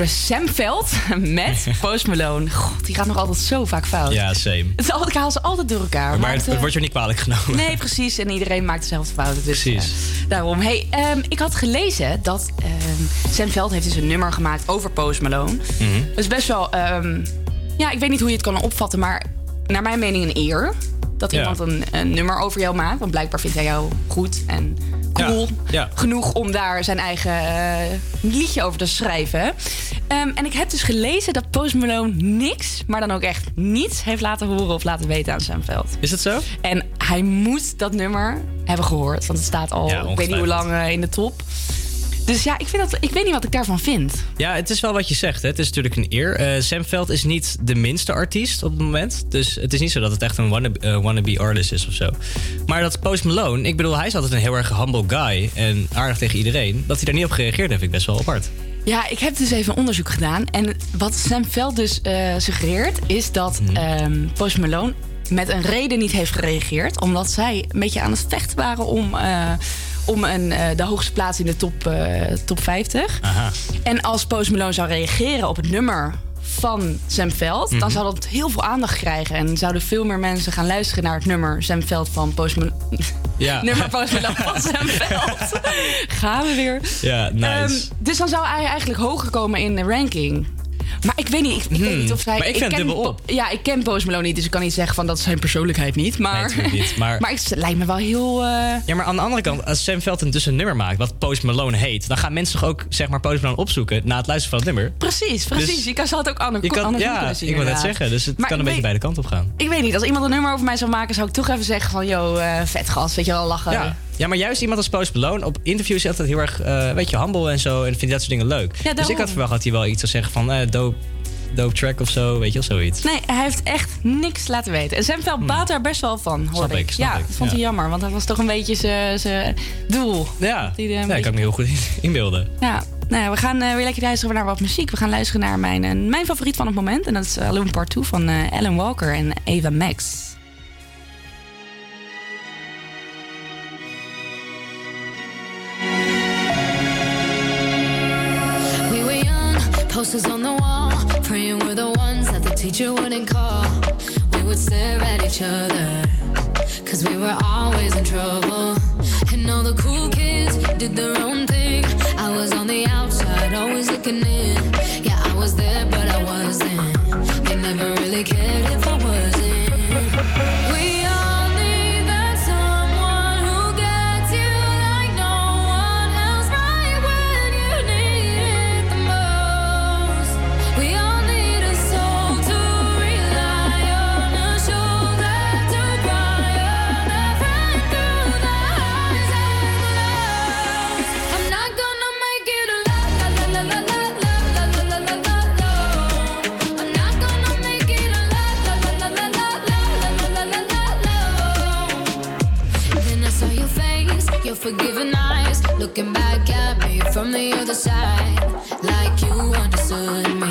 [0.08, 2.50] Sam Veld met Post Malone.
[2.50, 4.14] God, die gaat nog altijd zo vaak fout.
[4.14, 4.66] Ja, same.
[4.76, 6.20] Het is altijd, ik haal ze altijd door elkaar.
[6.20, 7.56] Maar het, het, het eh, wordt je niet kwalijk genomen.
[7.56, 8.18] Nee, precies.
[8.18, 9.44] En iedereen maakt dezelfde fouten.
[9.46, 9.84] Dus, Precies.
[9.92, 10.60] eh, daarom.
[10.60, 14.90] Hey, ehm, ik had gelezen dat ehm, Sam Veld heeft dus een nummer gemaakt over
[14.92, 15.52] Post Malone.
[15.80, 16.00] Mhm.
[16.10, 16.72] Dat is best wel...
[16.72, 17.26] ehm,
[17.78, 19.26] ja, ik weet niet hoe je het kan opvatten, maar
[19.66, 20.74] naar mijn mening een eer.
[21.18, 21.40] Dat Ja.
[21.40, 23.00] iemand een, een nummer over jou maakt.
[23.00, 24.78] Want blijkbaar vindt hij jou goed en
[25.14, 25.90] cool Ja.
[25.94, 27.78] genoeg om daar zijn eigen eh,
[28.22, 29.54] liedje over te schrijven.
[30.08, 34.04] Ehm, en ik heb dus gelezen dat Post Malone niks, maar dan ook echt niets,
[34.04, 35.98] heeft laten horen of laten weten aan Sam Veld.
[36.00, 36.40] Is dat zo?
[36.62, 40.38] En hij moet dat nummer hebben gehoord, want het staat al, Ja, ik weet niet
[40.38, 41.44] hoe lang eh, in de top.
[42.26, 44.24] Dus ja, ik, vind dat, ik weet niet wat ik daarvan vind.
[44.38, 45.42] Ja, het is wel wat je zegt.
[45.42, 45.48] Hè.
[45.48, 46.64] Het is natuurlijk een eer.
[46.64, 49.26] Sam Veld is niet de minste artiest op het moment.
[49.30, 51.94] Dus het is niet zo dat het echt een wannabe, eh, wannabe artist is of
[51.94, 52.10] zo.
[52.66, 55.50] Maar dat Post Malone, ik bedoel, hij is altijd een heel erg humble guy.
[55.54, 56.84] En aardig tegen iedereen.
[56.88, 58.50] Dat hij daar niet op gereageerd heeft, vind ik best wel apart.
[58.86, 60.46] Ja, ik heb dus even onderzoek gedaan.
[60.46, 64.94] En wat Sam Veld dus eh, suggereert, is dat ehm, Post Malone
[65.30, 67.02] met een reden niet heeft gereageerd.
[67.02, 69.52] Omdat zij een beetje aan het vechten waren om, eh,
[70.06, 71.90] om een, eh, de hoogste plaats in de top,
[72.46, 73.20] top 50.
[73.22, 73.52] Aha.
[73.84, 76.14] En als Post Malone zou reageren op het nummer
[76.60, 77.72] van Sam Veld...
[77.72, 77.80] Mhm.
[77.80, 79.36] dan zou dat heel veel aandacht krijgen.
[79.36, 82.76] En zouden veel meer mensen gaan luisteren naar het nummer Sam Veld van Post Malone.
[83.38, 83.62] Ja.
[83.64, 85.62] nummer Post Malone van Sam Veld.
[86.08, 86.82] Gaan we weer.
[87.02, 87.46] Ja, nice.
[87.48, 90.48] Ehm, dus dan zou hij eigenlijk hoger komen in de ranking.
[91.06, 92.34] Maar ik weet niet, ik, ik weet niet of hij...
[92.34, 92.42] Hmm.
[92.44, 93.22] Maar ik vind ken dubbel op.
[93.26, 95.40] Ja, ik ken Post Malone niet, dus ik kan niet zeggen van dat is zijn
[95.40, 96.20] persoonlijkheid niet.
[96.20, 98.44] Maar, Nee, natuurlijk niet, maar- maar het lijkt me wel heel...
[98.44, 98.48] eh,
[98.86, 100.98] Ja, maar aan de andere kant, als Sam een dus een nummer maakt...
[100.98, 102.08] wat Post Malone heet...
[102.08, 104.02] dan gaan mensen toch ook zeg maar, Post Malone opzoeken...
[104.04, 104.94] na het luisteren van het nummer.
[104.98, 105.76] Precies, precies.
[105.76, 108.10] Dus- je kan, zal het ook ander, Je kan, ja, zien, ik wil net zeggen.
[108.10, 109.52] Dus het Maar kan een beetje beide kanten op gaan.
[109.58, 111.16] Ik weet niet, als iemand een nummer over mij zou maken...
[111.16, 113.72] zou ik toch even zeggen van, yo, eh, vet gast, weet je wel, lachen.
[113.72, 113.96] Ja.
[114.18, 115.46] Ja, maar juist iemand als Post Malone...
[115.46, 117.84] op interviews is altijd heel erg, eh weet je, humble en zo...
[117.84, 118.96] en vindt dat soort dingen leuk.
[118.96, 120.52] dus ik had verwacht dat hij wel iets zou zeggen van...
[120.52, 120.96] eh dope,
[121.56, 123.04] dope track of zo, weet je wel, zoiets.
[123.04, 124.98] Nee, hij heeft echt niks laten weten.
[124.98, 126.56] En Sam Veld baat daar best wel van, Hmm.
[126.56, 127.56] Snap ik, snap ja, ik, dat vond ja.
[127.56, 128.76] hij jammer, want dat was toch een beetje
[129.18, 129.56] zijn-
[129.88, 130.28] doel.
[130.40, 131.68] Ja, Die, ik kan me heel goed
[132.02, 132.48] inbeelden.
[132.60, 134.92] Ja, nou ja, we gaan eh, weer lekker luisteren naar wat muziek.
[134.92, 137.08] We gaan luisteren naar mijn, mijn favoriet van het moment.
[137.08, 140.35] En dat is Alone Part 2 van Alan Walker en Ava Max.
[150.06, 150.92] Posters on the wall,
[151.24, 153.66] praying we're the ones that the teacher wouldn't call.
[154.34, 156.06] We would stare at each other,
[156.86, 158.78] cause we were always in trouble.
[159.34, 161.86] And all the cool kids did their own thing.
[162.20, 164.62] I was on the outside, always looking in.
[165.04, 167.46] Yeah, I was there, but I wasn't.
[167.46, 168.85] They never really cared
[205.96, 208.52] looking back at me from the other side,
[208.84, 210.45] like you understood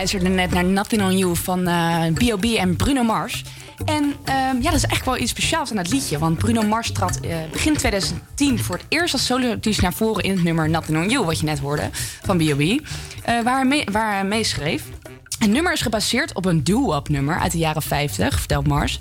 [0.00, 2.44] luisterde net naar Nothing on You van eh, uh, B.O.B.
[2.44, 3.44] en Bruno Mars.
[3.84, 6.18] En ehm, ja, dat is echt wel iets speciaals aan dat liedje.
[6.18, 10.30] Want Bruno Mars trad eh, begin 2010 voor het eerst als soloartiest naar voren in
[10.30, 11.90] het nummer Nothing on You, wat je net hoorde,
[12.22, 12.60] van B.O.B.
[12.60, 12.78] Uh,
[13.24, 14.82] eh, waar, hij mee, meeschreef.
[15.38, 19.00] Het nummer is gebaseerd op een doo-wop nummer uit de jaren 50, vertelt Mars.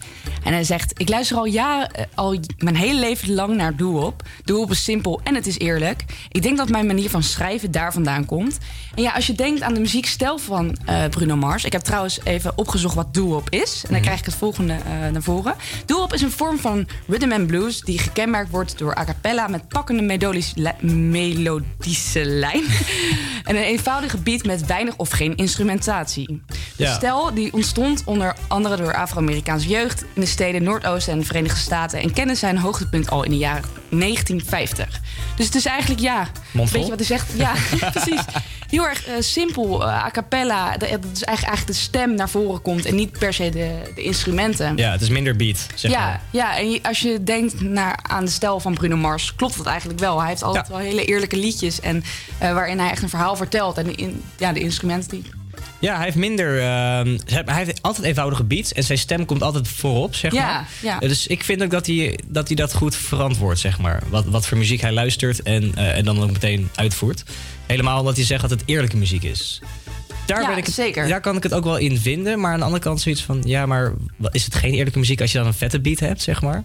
[0.49, 4.23] En hij zegt, ik luister al jaren, eh, al mijn hele leven lang naar doo-wop.
[4.43, 6.05] Doo-wop is simpel en het is eerlijk.
[6.31, 8.57] Ik denk dat mijn manier van schrijven daar vandaan komt.
[8.95, 11.63] En ja, als je denkt aan de muziekstijl van eh, Bruno Mars...
[11.65, 13.83] Ik heb trouwens even opgezocht wat doo-wop is.
[13.87, 15.55] En dan krijg ik het volgende eh, naar voren.
[15.85, 17.81] Doo-wop is een vorm van rhythm and blues...
[17.81, 20.01] die gekenmerkt wordt door a cappella met pakkende
[20.81, 22.63] melodische lijn...
[23.49, 26.41] en een eenvoudige beat met weinig of geen instrumentatie.
[26.75, 26.93] De Ja.
[26.93, 30.05] stijl die ontstond onder andere door Afro-Amerikaanse jeugd...
[30.13, 31.99] in de steden Noordoosten en de Verenigde Staten...
[31.99, 35.01] en kende zijn hoogtepunt al in de jaren 1950.
[35.35, 36.27] Dus het is eigenlijk, ja...
[36.51, 36.77] Mondvol?
[36.79, 37.31] Weet je wat hij zegt?
[37.37, 37.53] Ja,
[37.91, 38.21] precies.
[38.69, 40.77] Heel erg eh, simpel, eh, a cappella.
[40.77, 42.85] Dat is eigenlijk, eigenlijk de stem naar voren komt...
[42.85, 44.77] en niet per se de, de instrumenten.
[44.77, 46.21] Ja, het is minder beat, zeg ja, maar.
[46.31, 49.99] ja, en als je denkt naar, aan de stijl van Bruno Mars, klopt dat eigenlijk
[49.99, 50.19] wel.
[50.19, 52.03] Hij heeft altijd wel hele eerlijke liedjes en,
[52.37, 53.77] eh, waarin hij echt een verhaal vertelt.
[53.77, 55.38] En in, ja, de instrumenten die.
[55.79, 56.59] Ja, hij heeft minder.
[56.59, 60.67] ehm, hij heeft altijd eenvoudige beats en zijn stem komt altijd voorop, zeg Ja, maar.
[60.81, 60.99] ja.
[60.99, 64.03] Dus ik vind ook dat hij dat, hij dat goed verantwoordt, zeg maar.
[64.09, 67.23] Wat, wat voor muziek hij luistert en, eh, en dan ook meteen uitvoert.
[67.65, 69.61] Helemaal omdat hij zegt dat het eerlijke muziek is.
[70.25, 71.07] Daar, Ja, ben ik het, zeker.
[71.07, 72.39] daar kan ik het ook wel in vinden.
[72.39, 73.41] Maar aan de andere kant zoiets van...
[73.45, 73.93] Ja, maar
[74.31, 76.63] is het geen eerlijke muziek als je dan een vette beat hebt, zeg maar?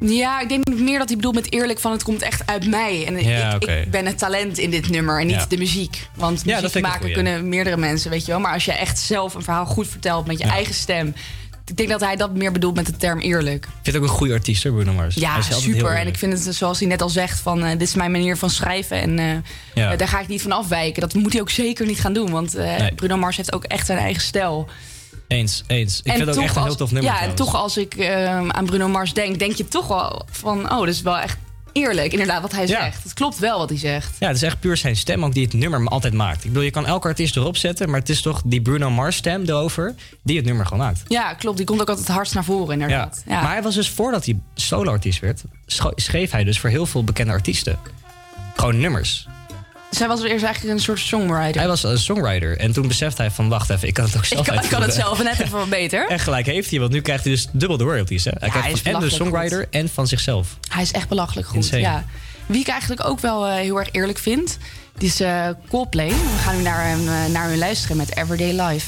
[0.00, 3.06] Ja, ik denk meer dat hij bedoelt met eerlijk van het komt echt uit mij.
[3.06, 5.46] En Ja, ik, ik ben het talent in dit nummer en niet Ja.
[5.48, 6.08] de muziek.
[6.14, 8.40] Want Ja, muziek maken kunnen meerdere mensen, weet je wel.
[8.40, 11.14] Maar als je echt zelf een verhaal goed vertelt met je eigen stem...
[11.70, 13.64] Ik denk dat hij dat meer bedoelt met de term eerlijk.
[13.64, 15.14] Ik vind het ook een goede artiest, Bruno Mars.
[15.14, 15.96] Ja, super.
[15.96, 18.36] En ik vind het, zoals hij net al zegt, van eh, dit is mijn manier
[18.36, 19.00] van schrijven.
[19.00, 19.42] En
[19.74, 21.00] eh, daar ga ik niet van afwijken.
[21.00, 22.30] Dat moet hij ook zeker niet gaan doen.
[22.30, 22.94] Want eh, Nee.
[22.94, 24.68] Bruno Mars heeft ook echt zijn eigen stijl.
[25.28, 25.98] Eens, eens.
[25.98, 27.94] Ik en vind het ook echt een heel tof nummer Ja, en toch als ik
[27.94, 30.72] eh, aan Bruno Mars denk, denk je toch wel van...
[30.72, 31.38] oh, dat is wel echt
[31.72, 32.82] eerlijk, inderdaad, wat hij Ja.
[32.82, 33.02] zegt.
[33.02, 34.16] Het klopt wel wat hij zegt.
[34.18, 36.36] Ja, het is echt puur zijn stem ook die het nummer altijd maakt.
[36.44, 39.16] Ik bedoel, je kan elke artiest erop zetten, maar het is toch die Bruno Mars
[39.16, 41.02] stem erover die het nummer gewoon maakt.
[41.08, 41.56] Ja, klopt.
[41.56, 43.22] Die komt ook altijd hardst naar voren, inderdaad.
[43.26, 43.42] Ja.
[43.42, 45.42] Maar hij was dus voordat hij solo-artiest werd,
[45.94, 47.78] schreef hij dus voor heel veel bekende artiesten.
[48.56, 49.26] Gewoon nummers.
[49.96, 51.60] Zij was eerst eigenlijk een soort songwriter.
[51.60, 54.22] Hij was een songwriter en toen besefte hij van, wacht even, ik kan het ook
[54.22, 56.06] ik, zelf kan, ik kan het zelf net even wat beter.
[56.16, 58.24] En gelijk heeft hij, want nu krijgt hij dus dubbel de royalties.
[58.24, 58.30] Hè?
[58.30, 60.58] Hij Ja, hij krijgt is van en de songwriter en van zichzelf.
[60.68, 61.56] Hij is echt belachelijk goed.
[61.56, 61.80] Insane.
[61.80, 62.04] Ja.
[62.46, 64.58] Wie ik eigenlijk ook wel eh, heel erg eerlijk vind,
[64.98, 66.08] die is eh, Coldplay.
[66.08, 68.86] We gaan nu naar, hem, eh, naar hun luisteren met Everyday Life.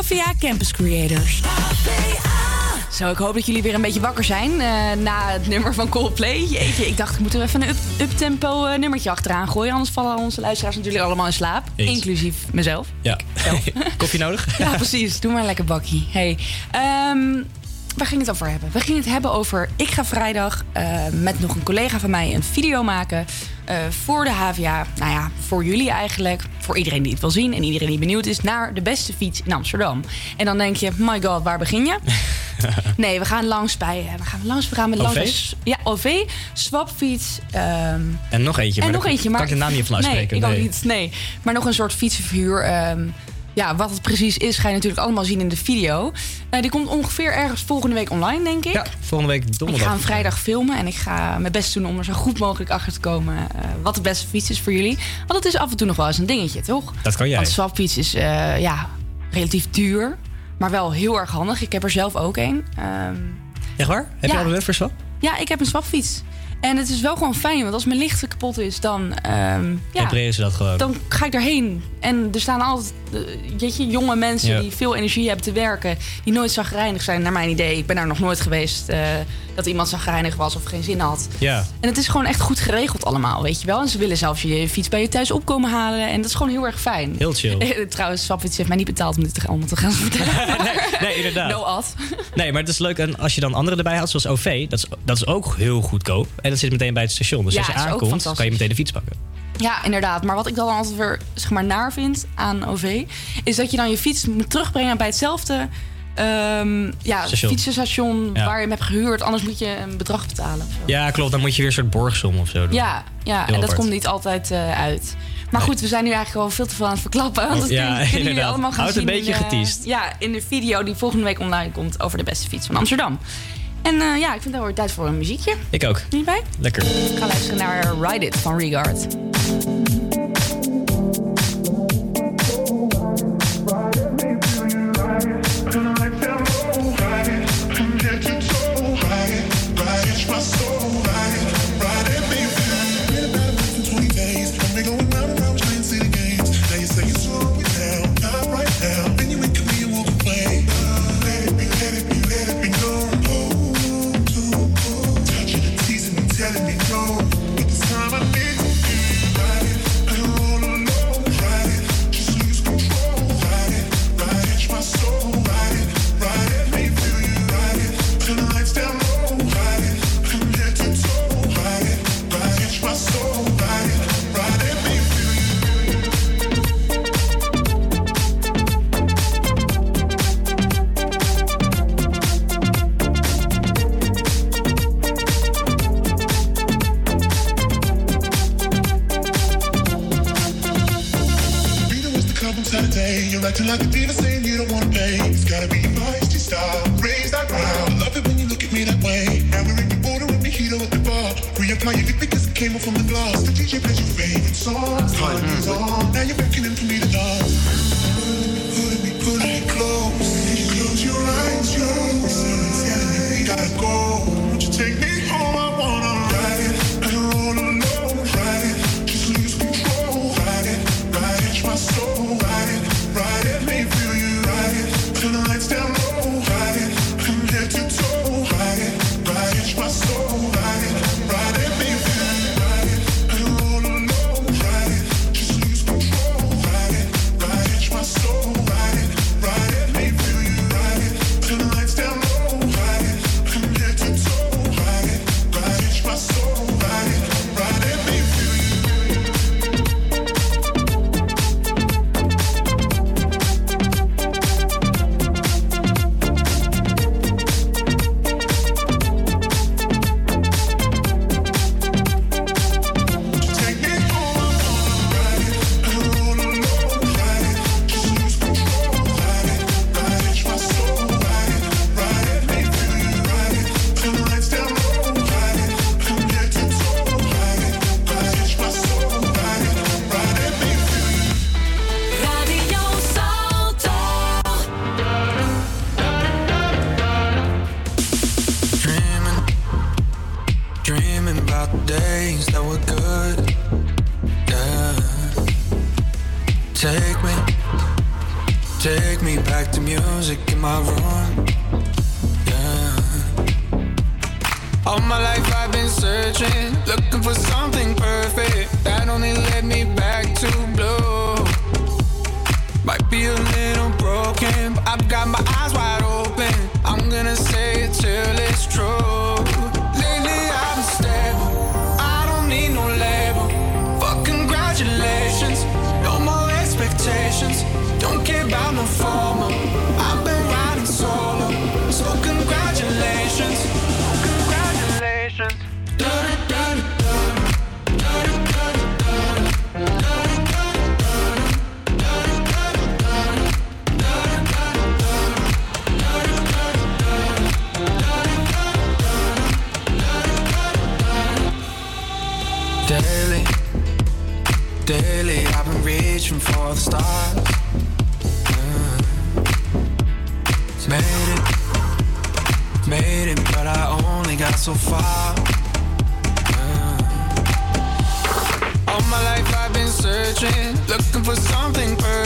[0.00, 1.40] HVA Campus Creators.
[2.92, 5.88] Zo, ik hoop dat jullie weer een beetje wakker zijn eh, na het nummer van
[5.88, 6.38] Coldplay.
[6.44, 9.72] Jeetje, ik dacht, ik moet er even een up- up-tempo eh, nummertje achteraan gooien.
[9.72, 11.64] Anders vallen onze luisteraars natuurlijk allemaal in slaap.
[11.76, 11.90] Eens.
[11.90, 12.88] Inclusief mezelf.
[13.00, 13.18] Ja.
[13.96, 14.58] Koffie nodig?
[14.58, 15.20] Ja, precies.
[15.20, 16.08] Doe maar een lekker bakkie.
[16.10, 16.38] Hey,
[16.70, 17.42] ehm,
[17.96, 18.70] waar ging het over hebben?
[18.72, 19.68] We gingen het hebben over...
[19.76, 23.26] Ik ga vrijdag eh, met nog een collega van mij een video maken...
[23.70, 24.86] eh, voor de HVA.
[24.98, 26.42] Nou ja, voor jullie eigenlijk.
[26.58, 28.40] Voor iedereen die het wil zien en iedereen die benieuwd is...
[28.40, 30.00] naar de beste fiets in Amsterdam.
[30.36, 31.98] En dan denk je, my god, waar begin je?
[32.96, 34.06] Nee, we gaan langs bij...
[34.12, 35.52] eh, We gaan langs, we gaan met langs OV?
[35.64, 36.12] Ja, OV,
[36.52, 37.38] swapfiets...
[37.50, 38.80] ehm, En nog eentje.
[38.80, 39.40] en maar nog eentje, maar...
[39.40, 40.40] Kan ik de naam niet van uitspreken?
[40.40, 40.80] Nee, ik ook niet.
[40.84, 41.12] Nee.
[41.42, 42.62] Maar nog een soort fietsenverhuur.
[42.62, 43.06] ehm,
[43.52, 46.12] ja, wat het precies is, ga je natuurlijk allemaal zien in de video.
[46.50, 48.72] Eh, die komt ongeveer ergens volgende week online, denk ik.
[48.72, 49.86] Ja, volgende week Ik donderdag.
[49.86, 52.70] ga hem vrijdag filmen en ik ga mijn best doen om er zo goed mogelijk
[52.70, 54.98] achter te komen eh, wat de beste fiets is voor jullie.
[55.26, 56.92] Want het is af en toe nog wel eens een dingetje, toch?
[57.02, 57.36] Dat kan jij.
[57.36, 58.88] Want swapfiets is eh, ja,
[59.30, 60.16] relatief duur,
[60.58, 61.62] maar wel heel erg handig.
[61.62, 62.64] Ik heb er zelf ook een.
[62.76, 63.14] Ehm,
[63.76, 64.08] Echt waar?
[64.18, 64.38] Heb Ja.
[64.40, 64.92] je al een voor swap?
[65.18, 66.22] ja, ik heb een swapfiets.
[66.60, 69.14] En het is wel gewoon fijn, want als mijn licht kapot is, dan...
[69.14, 70.76] ehm ja, Repareren ze dat gewoon.
[70.78, 71.82] dan ga ik erheen.
[72.00, 73.20] En er staan altijd eh,
[73.58, 74.60] weet je, jonge mensen Ja.
[74.60, 75.98] die veel energie hebben te werken.
[76.24, 77.76] Die nooit zagrijnig zijn, naar mijn idee.
[77.76, 78.98] Ik ben daar nog nooit geweest eh,
[79.54, 81.28] dat iemand zagrijnig was of geen zin had.
[81.38, 81.64] Ja.
[81.80, 83.80] En het is gewoon echt goed geregeld allemaal, weet je wel.
[83.80, 86.08] En ze willen zelfs je fiets bij je thuis opkomen halen.
[86.08, 87.14] En dat is gewoon heel erg fijn.
[87.18, 87.58] Heel chill.
[87.58, 90.56] Eh, Trouwens, Swapfiets heeft mij niet betaald om dit allemaal te gaan vertellen.
[91.00, 91.50] Nee, inderdaad.
[91.50, 91.94] No ad.
[92.34, 92.98] Nee, maar het is leuk.
[92.98, 95.80] En als je dan anderen erbij had, zoals OV, dat is, dat is ook heel
[95.80, 96.26] goedkoop.
[96.42, 97.44] En dat zit meteen bij het station.
[97.44, 99.30] Dus Ja, als je aankomt, kan je meteen de fiets pakken.
[99.60, 100.24] Ja, inderdaad.
[100.24, 103.02] Maar wat ik dan altijd weer zeg maar, naar vind aan OV...
[103.44, 105.68] is dat je dan je fiets moet terugbrengen bij hetzelfde
[106.14, 107.50] ehm, ja, Station.
[107.50, 108.30] fietsenstation...
[108.34, 108.44] Ja.
[108.44, 109.22] waar je hem hebt gehuurd.
[109.22, 110.66] Anders moet je een bedrag betalen.
[110.66, 110.80] of zo.
[110.86, 111.30] Ja, klopt.
[111.30, 112.72] Dan moet je weer een soort borgsom of zo doen.
[112.72, 113.78] Ja, ja en dat apart.
[113.78, 115.16] komt niet altijd eh, uit.
[115.50, 117.48] Maar goed, we zijn nu eigenlijk al veel te veel aan het verklappen.
[117.48, 118.52] Want dat ja, kunnen, kunnen jullie inderdaad.
[118.52, 119.84] allemaal gaan Houd een zien beetje in, eh, geteased.
[119.84, 122.02] Ja, in de video die volgende week online komt...
[122.02, 123.18] over de beste fiets van Amsterdam.
[123.82, 125.54] En eh, ja, ik vind het weer tijd voor een muziekje.
[125.70, 126.00] Ik ook.
[126.10, 126.42] Niet bij?
[126.58, 126.82] Lekker.
[126.82, 129.06] Ik ga luisteren naar Ride It van Regard.
[370.40, 372.19] Searching, looking for something perfect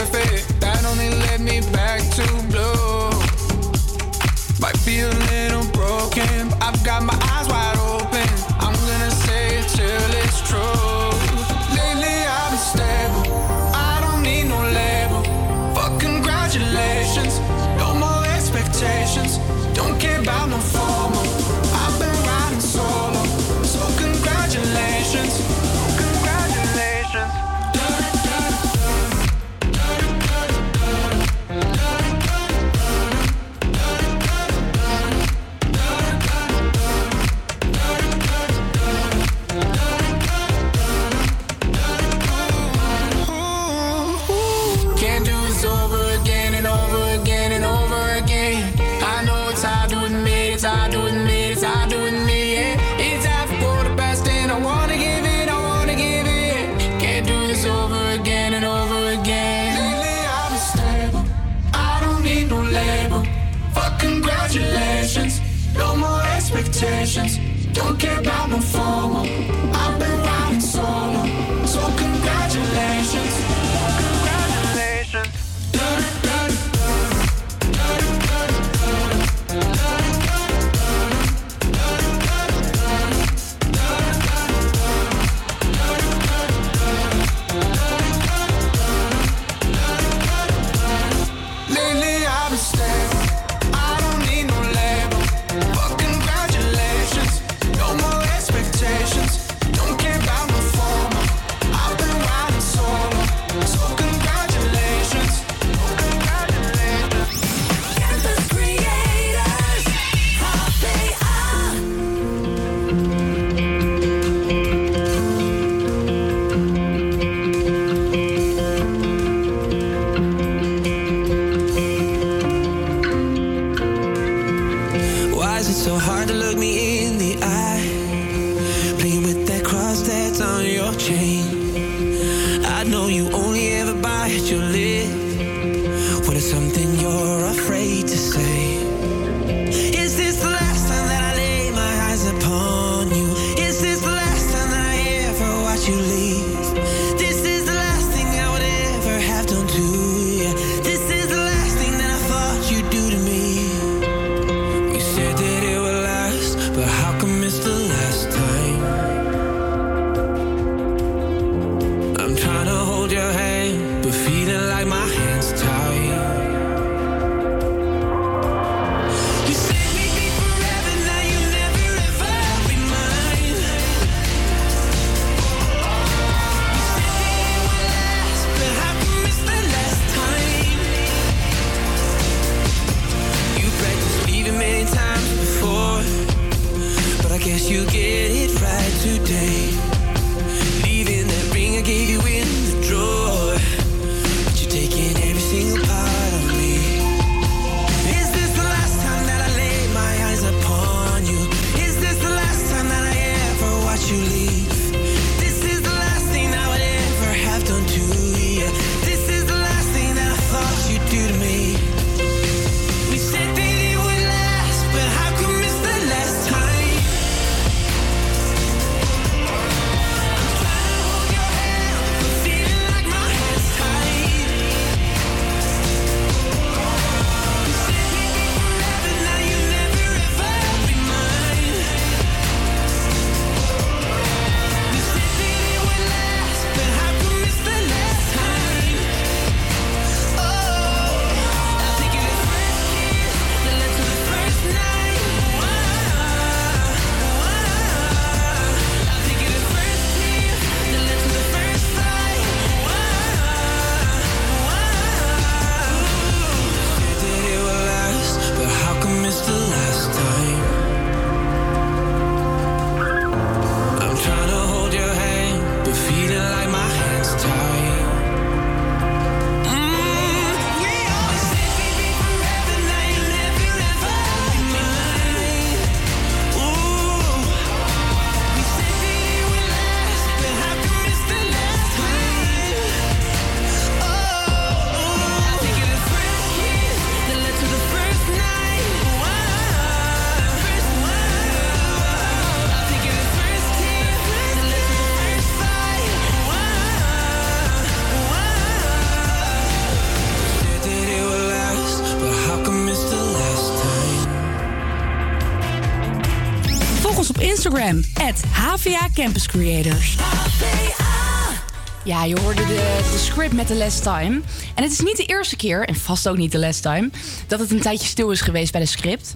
[313.67, 314.41] met The Last Time.
[314.75, 317.09] En het is niet de eerste keer, en vast ook niet de last time,
[317.47, 319.35] dat het een tijdje stil is geweest bij de script.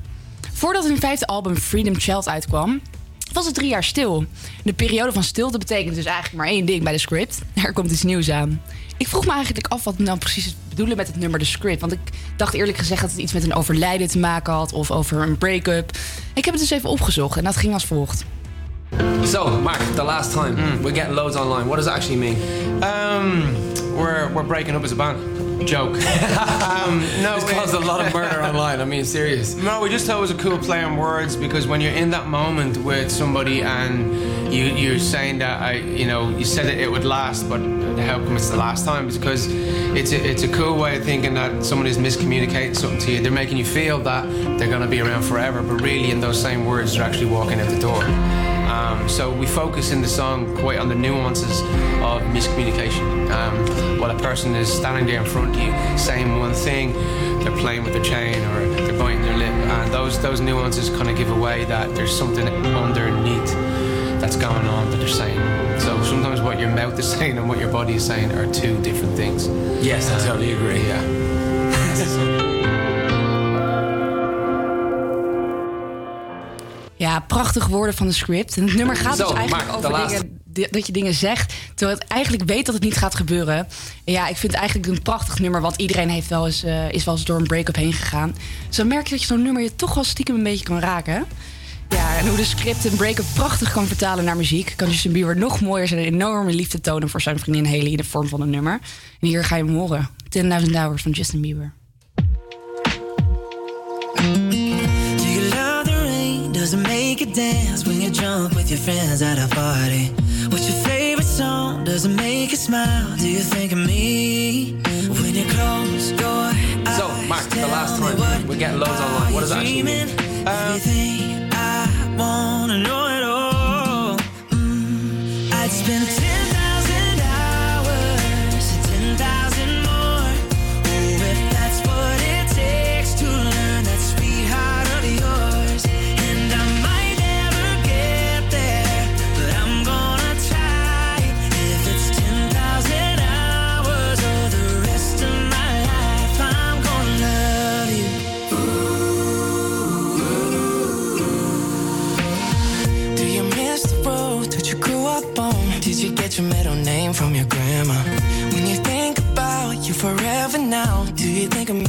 [0.53, 2.81] Voordat hun vijfde album Freedom Child uitkwam,
[3.34, 4.26] was het drie jaar stil.
[4.64, 7.39] De periode van stilte betekent dus eigenlijk maar één ding bij de script.
[7.53, 8.61] Er komt iets nieuws aan.
[8.97, 11.81] Ik vroeg me eigenlijk af wat we nou precies bedoelen met het nummer de script.
[11.81, 11.99] Want ik
[12.35, 15.38] dacht eerlijk gezegd dat het iets met een overlijden te maken had of over een
[15.38, 15.91] break-up.
[16.34, 18.26] Ik heb het dus even opgezocht en dat ging als volgt.
[19.23, 21.65] So, Mark, the last time we're getting loads online.
[21.65, 22.35] What does it actually mean?
[22.84, 23.69] Um,
[23.99, 25.67] we're we're breaking up as a band.
[25.67, 25.95] Joke.
[25.97, 28.80] um, no, It's caused a lot of murder online.
[28.80, 29.55] I mean, serious.
[29.55, 32.09] No, we just thought it was a cool play on words because when you're in
[32.11, 36.77] that moment with somebody and you you're saying that I, you know, you said that
[36.77, 37.59] it would last, but
[37.99, 39.07] how come it's the last time?
[39.09, 43.11] Because it's a, it's a cool way of thinking that someone is miscommunicating something to
[43.11, 43.21] you.
[43.21, 44.23] They're making you feel that
[44.57, 47.59] they're going to be around forever, but really in those same words, they're actually walking
[47.59, 48.03] out the door.
[48.70, 51.62] Um, so we focus in the song quite on the nuances
[52.02, 53.30] of miscommunication.
[53.32, 56.94] Um, while a person is standing there in front of you saying one thing,
[57.44, 61.10] they're playing with their chain or they're biting their lip, and those those nuances kind
[61.10, 63.52] of give away that there's something underneath
[64.22, 65.40] that's going on that they're saying.
[65.80, 68.80] So sometimes what your mouth is saying and what your body is saying are two
[68.82, 69.48] different things.
[69.84, 70.86] Yes, I totally agree.
[70.88, 72.46] Yeah.
[77.10, 78.57] Ja, prachtige woorden van de script.
[78.57, 81.53] En het nummer gaat Zo, dus eigenlijk over dingen, di- dat je dingen zegt...
[81.76, 83.68] terwijl het eigenlijk weet dat het niet gaat gebeuren.
[84.03, 85.61] En ja, ik vind het eigenlijk een prachtig nummer...
[85.61, 88.36] want iedereen heeft wel eens, eh, is wel eens door een break-up heen gegaan.
[88.69, 91.26] Zo merk je dat je zo'n nummer je toch wel stiekem een beetje kan raken.
[91.90, 94.73] Ja, en hoe de script een break-up prachtig kan vertalen naar muziek...
[94.76, 97.10] kan Justin Bieber nog mooier zijn enorme liefde tonen...
[97.10, 98.80] voor zijn vriendin Haley in de vorm van een nummer.
[99.19, 100.10] En hier ga je hem horen.
[100.65, 101.73] 10.000 Hours van Justin Bieber.
[106.70, 110.10] Does it make you dance when you jump with your friends at a party?
[110.50, 111.84] What's your favorite song?
[111.84, 113.18] Does it make you smile?
[113.18, 114.74] Do you think of me
[115.10, 116.96] when you close your eyes?
[116.96, 119.34] So, Mark, the last time we're getting loads online.
[119.34, 120.10] What does it actually mean?
[120.46, 124.18] Everything I wanna know it all.
[124.52, 126.19] Mm, I'd spend
[157.20, 158.00] from your grandma?
[158.54, 161.89] When you think about you forever now, do you think of me?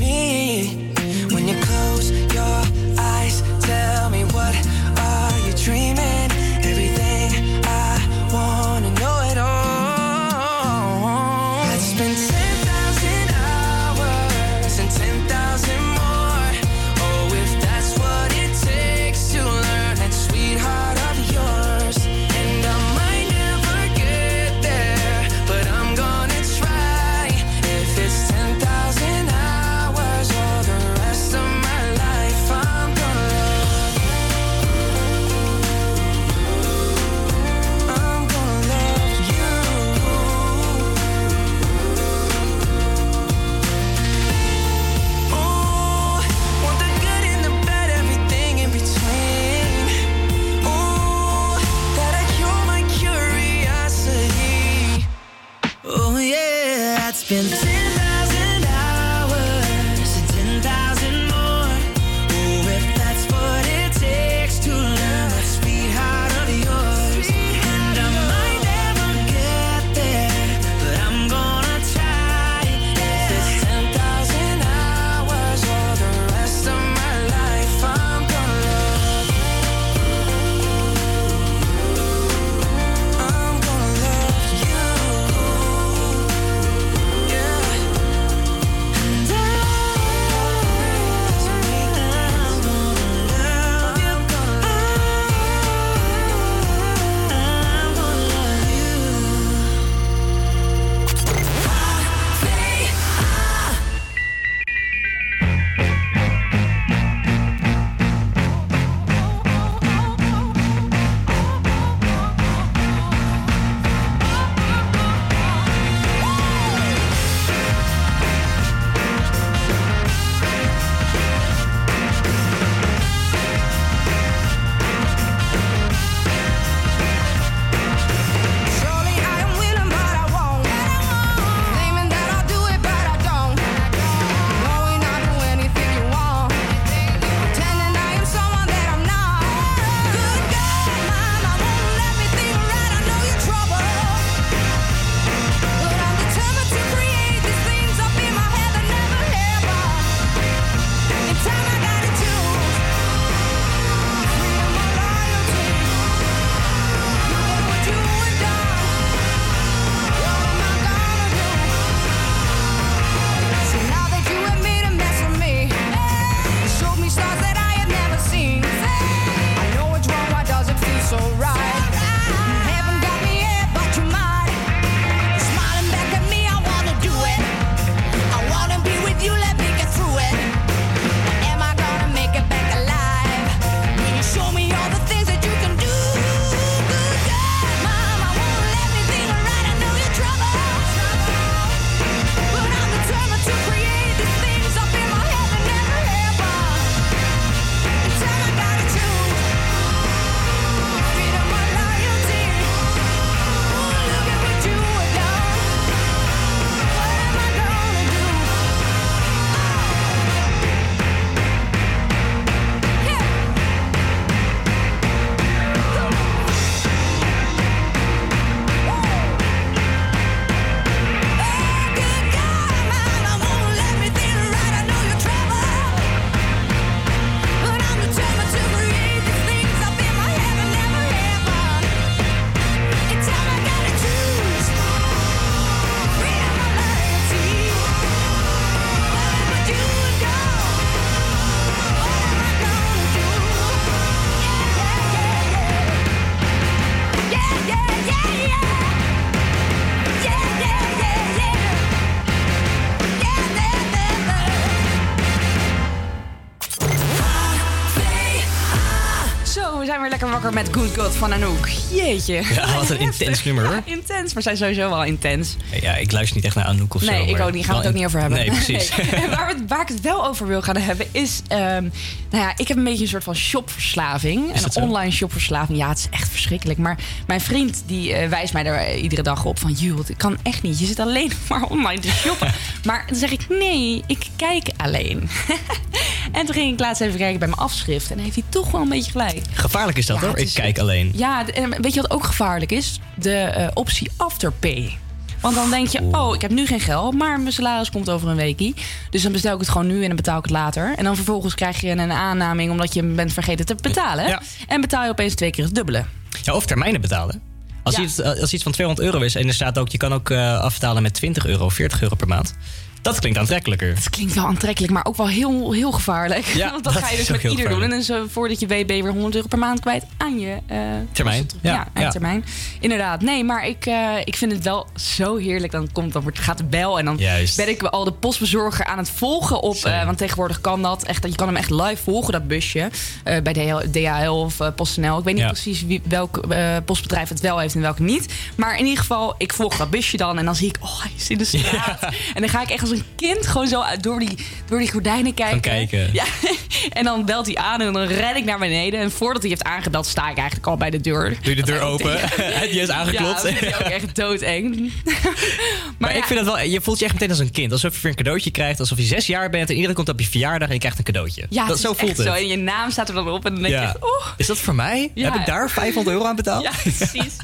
[260.62, 261.68] Met Good God van Anouk.
[261.92, 262.42] Jeetje.
[262.54, 263.82] Ja, wat een intens nummer hoor.
[263.84, 265.56] Intens, maar zij is sowieso wel intens.
[265.80, 267.10] Ja, ik luister niet echt naar Anouk of zo.
[267.10, 267.64] Nee, ik ook niet.
[267.64, 268.38] Gaan we het ook niet over hebben.
[268.38, 268.90] Nee, precies.
[268.96, 269.06] Nee.
[269.22, 271.42] En waar, we, het- waar ik het wel over wil gaan hebben is...
[271.48, 271.82] ehm,
[272.30, 274.58] nou ja, ik heb een beetje een soort van shopverslaving.
[274.58, 274.66] Zo?
[274.74, 275.78] Een online shopverslaving.
[275.78, 276.78] Ja, het is echt verschrikkelijk.
[276.78, 279.72] Maar mijn vriend die eh, wijst mij er eh, iedere dag op van...
[279.72, 280.78] Joh, ik kan echt niet.
[280.78, 282.52] Je zit alleen maar online te shoppen.
[282.84, 285.28] maar dan zeg ik, nee, ik kijk alleen.
[286.40, 288.10] En toen ging ik laatst even kijken bij mijn afschrift.
[288.10, 289.40] En dan heeft hij toch wel een beetje gelijk.
[289.52, 290.38] Gevaarlijk is dat Ja, hoor.
[290.38, 291.12] Ik kijk alleen.
[291.14, 293.00] Ja, en weet je wat ook gevaarlijk is?
[293.14, 294.98] De eh, optie afterpay.
[295.40, 298.28] Want dan denk je, oh, ik heb nu geen geld, maar mijn salaris komt over
[298.28, 298.74] een weekie.
[299.10, 300.94] Dus dan bestel ik het gewoon nu en dan betaal ik het later.
[300.96, 304.40] En dan vervolgens krijg je een aannaming omdat je bent vergeten te betalen.
[304.66, 306.04] En betaal je opeens twee keer het dubbele.
[306.42, 307.40] Ja, of termijnen betalen.
[307.82, 308.02] Als, Ja.
[308.02, 310.58] iets, als iets van 200 euro is en er staat ook, je kan ook eh,
[310.60, 312.54] afbetalen met 20 euro, 40 euro per maand.
[313.02, 313.94] Dat klinkt aantrekkelijker.
[313.94, 316.47] Het klinkt wel aantrekkelijk, maar ook wel heel, heel gevaarlijk.
[316.47, 317.93] Ja, Want dat, dat ga je dus met ieder doen.
[317.93, 320.78] En voordat je weet ben je weer 100 euro per maand kwijt aan je eh,
[321.12, 321.47] Termijn.
[321.62, 322.10] Ja, Ja, aan ja.
[322.10, 322.44] termijn.
[322.81, 323.22] Inderdaad.
[323.22, 325.72] Nee, maar ik, eh, ik vind het wel zo heerlijk.
[325.72, 327.56] Dan, komt, dan wordt, gaat de bel en dan Juist.
[327.56, 329.74] ben ik al de postbezorger aan het volgen op.
[329.77, 331.24] eh, want tegenwoordig kan dat echt.
[331.27, 332.90] Je kan hem echt live volgen, dat busje.
[333.24, 335.18] bij DHL, DHL of PostNL.
[335.18, 336.40] Ik weet niet precies wie, welk
[336.85, 338.32] postbedrijf het wel heeft en welke niet.
[338.56, 340.39] Maar in ieder geval, ik volg dat busje dan.
[340.39, 342.02] En dan zie ik, oh, hij is in de straat.
[342.35, 344.36] En dan ga ik echt als een kind gewoon zo door die,
[344.66, 345.52] door die gordijnen kijken.
[345.52, 346.10] Gaan kijken.
[346.12, 346.24] Ja,
[346.98, 349.00] en dan belt hij aan en dan ren ik naar beneden.
[349.00, 351.28] En voordat hij heeft aangebeld, sta ik eigenlijk al bij de deur.
[351.42, 352.20] Doe je de deur open?
[352.60, 353.42] Heb je eens aangeklopt?
[353.42, 354.92] Ja, dat vind ik ook echt doodeng.
[355.98, 357.72] Maar, ik vind dat wel, je voelt je echt meteen als een kind.
[357.72, 358.80] Alsof je weer een cadeautje krijgt.
[358.80, 361.04] Alsof je zes jaar bent en iedereen komt op je verjaardag en je krijgt een
[361.04, 361.46] cadeautje.
[361.48, 362.26] Ja, dat, is zo voelt het.
[362.26, 362.32] Zo.
[362.32, 364.26] En je naam staat er dan op en dan denk je oh.
[364.36, 365.10] Is dat voor mij?
[365.14, 366.62] Heb ik daar 500 euro aan betaald?
[366.62, 367.36] Ja, precies.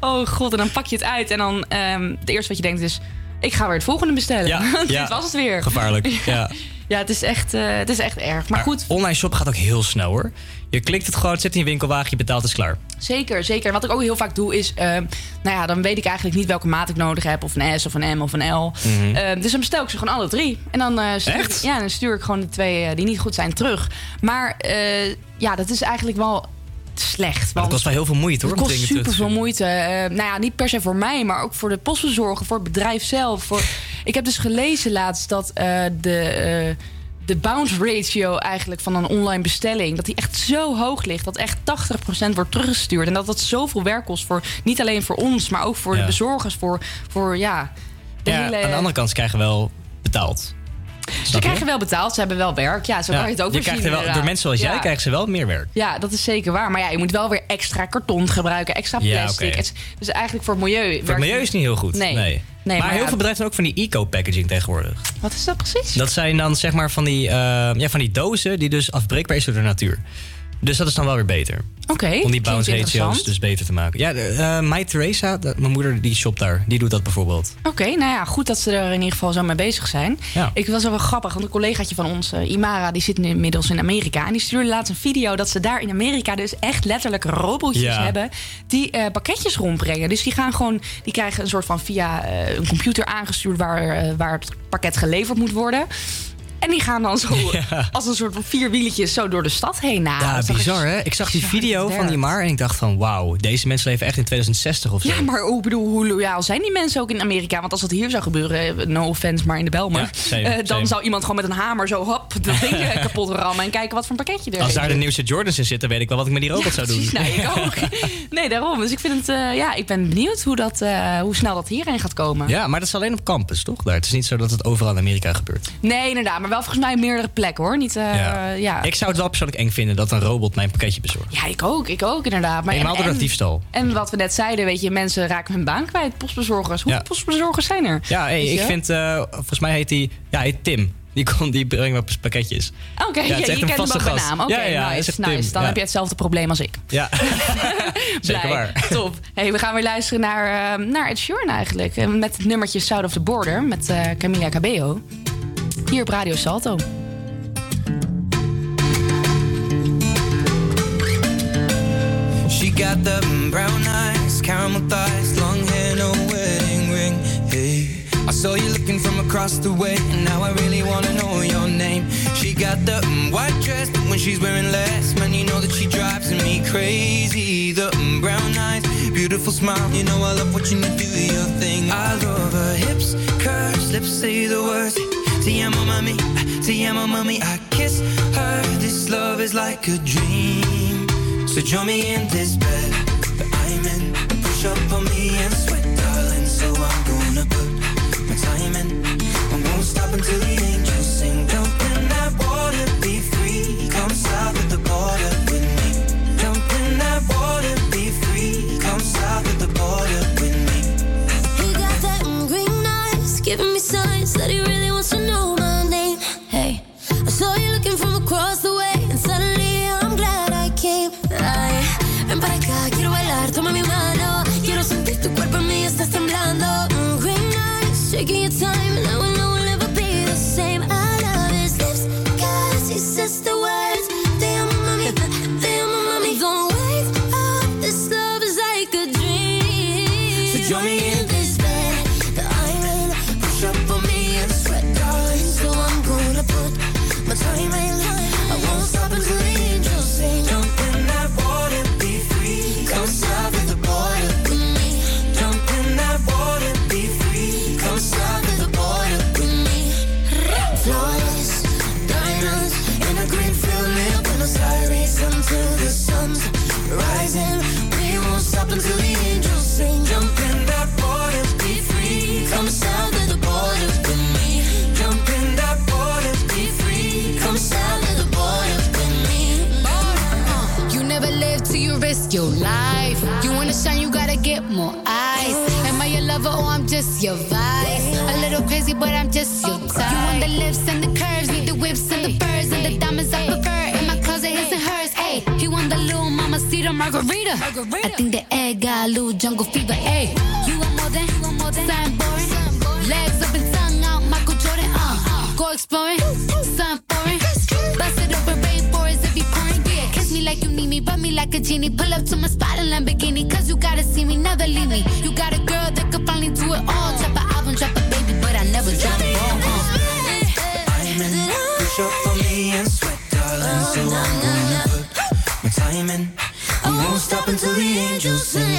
[0.00, 1.30] Oh god, en dan pak je het uit.
[1.30, 3.00] En dan, ehm het eerste wat je denkt is,
[3.40, 4.46] ik ga weer het volgende bestellen.
[4.46, 4.84] Ja.
[4.86, 5.62] Dit was het weer.
[5.62, 6.50] Gevaarlijk, ja.
[6.88, 8.48] Ja, het is echt, eh, het is echt erg.
[8.48, 10.32] Maar goed, Online shop gaat ook heel snel hoor.
[10.70, 12.76] Je klikt het gewoon, het zit in je winkelwagen, je betaalt, het is klaar.
[12.98, 13.72] Zeker, zeker.
[13.72, 14.72] Wat ik ook heel vaak doe is...
[14.74, 14.86] eh,
[15.42, 17.42] nou ja, dan weet ik eigenlijk niet welke maat ik nodig heb.
[17.42, 18.72] Of een S, of een M, of een L.
[18.84, 19.14] Mhm.
[19.16, 20.58] Eh, dus dan bestel ik ze gewoon alle drie.
[20.70, 21.56] En dan, stuur, Echt?
[21.56, 23.90] Ik, ja, dan stuur ik gewoon de twee die niet goed zijn terug.
[24.20, 24.56] Maar
[25.36, 26.46] ja, dat is eigenlijk wel
[27.00, 27.36] slecht.
[27.36, 28.56] Maar dat want- kost wel heel veel moeite hoor.
[28.56, 29.64] Het kost super veel moeite.
[29.64, 32.72] Eh, nou ja, niet per se voor mij, maar ook voor de postbezorger, voor het
[32.72, 33.42] bedrijf zelf.
[33.44, 33.62] Voor...
[34.04, 36.74] Ik heb dus gelezen laatst dat eh, de, eh,
[37.26, 41.36] de bounce ratio eigenlijk van een online bestelling, dat die echt zo hoog ligt, dat
[41.36, 43.06] echt 80% wordt teruggestuurd.
[43.06, 46.00] En dat dat zoveel werk kost voor niet alleen voor ons, maar ook voor Ja.
[46.00, 47.72] de bezorgers, voor, voor ja.
[48.22, 48.62] De Ja, hele...
[48.62, 49.70] aan de andere kant, krijgen wel
[50.02, 50.54] betaald.
[51.24, 52.86] Ze krijgen wel betaald, ze hebben wel werk.
[52.86, 55.02] Ja, zo kan je het ook je krijgt er wel, door mensen zoals jij krijgen
[55.02, 55.68] ze wel meer werk.
[55.72, 56.70] Ja, dat is zeker waar.
[56.70, 59.72] Maar ja, je moet wel weer extra karton gebruiken, extra plastic.
[59.98, 60.98] Dus eigenlijk voor het milieu.
[60.98, 61.94] Voor het milieu is het niet heel goed.
[61.94, 62.14] Nee.
[62.14, 62.42] Nee.
[62.68, 63.08] Nee, maar, maar heel ja.
[63.08, 65.00] veel bedrijven doen ook van die eco-packaging tegenwoordig.
[65.20, 65.92] Wat is dat precies?
[65.92, 67.34] Dat zijn dan zeg maar van die, eh,
[67.74, 69.98] ja, van die dozen die dus afbreekbaar is door de natuur.
[70.60, 71.60] Dus dat is dan wel weer beter.
[71.86, 72.20] Oké.
[72.22, 73.98] Om die bounce ratio's dus beter te maken.
[73.98, 76.64] Ja, de, eh My Teresa, de- mijn moeder die shopt daar.
[76.66, 77.54] Die doet dat bijvoorbeeld.
[77.62, 80.18] Oké, nou ja, goed dat ze er in ieder geval zo mee bezig zijn.
[80.34, 80.50] Ja.
[80.54, 83.28] Ik was wel wel grappig, want een collegaatje van ons, eh, Imara, die zit nu
[83.28, 84.26] inmiddels in Amerika.
[84.26, 87.82] En die stuurde laatst een video dat ze daar in Amerika dus echt letterlijk robotjes
[87.82, 88.04] Ja.
[88.04, 88.28] hebben
[88.66, 90.08] die eh, pakketjes rondbrengen.
[90.08, 94.32] Dus die gaan gewoon, die krijgen een soort van via een computer aangestuurd waar, waar
[94.32, 95.86] het pakket geleverd moet worden.
[96.58, 97.28] En die gaan dan zo
[97.92, 100.02] als een soort van vier wieletjes zo door de stad heen.
[100.02, 101.00] Nou, ja, bizar hè?
[101.02, 102.16] Ik zag die video van die.
[102.16, 105.08] Mar en ik dacht van wauw, deze mensen leven echt in 2060 of zo.
[105.08, 107.60] Ja, maar ik bedoel, hoe loyaal zijn die mensen ook in Amerika?
[107.60, 110.00] Want als dat hier zou gebeuren, eh, no offense, maar in de Belmer...
[110.00, 110.86] Ja, same, eh, dan same.
[110.86, 113.64] zou iemand gewoon met een hamer zo hop, dat ding eh, kapot rammen...
[113.64, 116.00] en kijken wat voor een pakketje er Als daar de nieuwste Jordans in zitten, weet
[116.00, 116.96] ik wel wat ik met die robot zou doen.
[116.96, 117.74] Precies, nou, ik ook.
[118.30, 118.80] Nee, daarom.
[118.80, 120.78] Dus ik vind het, ja, ik ben benieuwd hoe, dat,
[121.22, 122.48] hoe snel dat hierheen gaat komen.
[122.48, 123.82] Ja, maar dat is alleen op campus, toch?
[123.82, 123.94] Daar.
[123.94, 125.70] Het is niet zo dat het overal in Amerika gebeurt.
[125.80, 126.40] Nee, inderdaad.
[126.40, 127.76] Maar wel volgens mij meerdere plekken, hoor.
[127.76, 128.50] Niet, eh, ja.
[128.50, 128.82] ja.
[128.82, 131.34] Ik zou het wel persoonlijk eng vinden dat een robot mijn pakketje bezorgt.
[131.34, 131.88] Ja, ik ook.
[131.88, 132.64] Ik ook, inderdaad.
[132.64, 133.62] Maar Helemaal door dat diefstal.
[133.70, 136.16] En wat we net zeiden, weet je, mensen raken hun baan kwijt.
[136.18, 136.82] Postbezorgers.
[136.82, 137.08] Hoeveel Ja.
[137.08, 138.00] postbezorgers zijn er?
[138.08, 140.96] Ja, hey, je ik vind, eh, volgens mij heet die, ja, heet Tim.
[141.12, 142.72] Die, kon, die brengt wel pakketjes.
[143.08, 144.40] Oké, Ja, ja, je een kent hem ook bij naam.
[144.40, 145.52] Oké, Ja, ja, hij is nice, nice.
[145.52, 146.74] Dan heb je hetzelfde probleem als ik.
[146.88, 147.08] Ja,
[148.20, 148.86] zeker waar.
[148.90, 149.14] Top.
[149.34, 152.06] Hey, we gaan weer luisteren naar, uh, naar Ed Sheeran eigenlijk.
[152.06, 155.00] Met het nummertje South of the Border met eh, Camila Cabello.
[155.90, 156.76] Hier op Radio Salto.
[162.48, 167.14] She got the brown eyes, caramel thighs, long hair, no wedding ring.
[167.48, 167.88] Hey,
[168.26, 171.68] I saw you looking from across the way, and now I really wanna know your
[171.68, 172.04] name.
[172.34, 173.00] She got the
[173.32, 177.72] white dress, but when she's wearing less, man, you know that she drives me crazy.
[177.72, 177.88] The
[178.20, 178.82] brown eyes,
[179.12, 181.90] beautiful smile, you know I love watching you do your thing.
[181.90, 185.27] I love her hips, curves, lips say the words.
[185.44, 186.16] To amo mommy.
[186.62, 187.40] To amo mommy.
[187.42, 188.00] I kiss
[188.36, 191.08] her, this love is like a dream.
[191.48, 192.90] So join me in this bed
[193.38, 194.12] that I'm in.
[194.42, 196.46] Push up on me and sweat, darling.
[196.46, 197.70] So I'm gonna put
[198.28, 198.88] my time in.
[199.52, 201.46] I won't stop until the angels sing.
[201.48, 203.88] Jump in that water, be free.
[203.88, 205.88] Come south of the border with me.
[206.36, 208.78] Jump in that water, be free.
[208.80, 210.78] Come south of the border with me.
[211.60, 214.87] He got that green eyes, giving me signs that he really.
[287.22, 288.16] your vice.
[288.16, 290.10] A little crazy, but I'm just your type.
[290.10, 292.98] You want the lifts and the curves, need the whips and the furs and the
[292.98, 293.98] diamonds I prefer.
[293.98, 295.12] In my closet, his and hers.
[295.12, 297.52] Hey, he want the little mama cedar margarita.
[297.52, 299.94] I think the egg got a little jungle fever.
[299.94, 300.34] Hey,
[300.66, 301.40] you want more than, you
[302.18, 303.08] boring.
[303.08, 304.90] Legs up and sung out, Michael Jordan.
[304.94, 307.38] Uh, go exploring, something foreign.
[307.98, 309.82] Bust it open, rainforest if you pouring.
[309.86, 311.90] Yeah, kiss me like you need me, rub me like a genie.
[311.90, 313.47] Pull up to my spot in Lamborghini
[328.28, 328.77] you say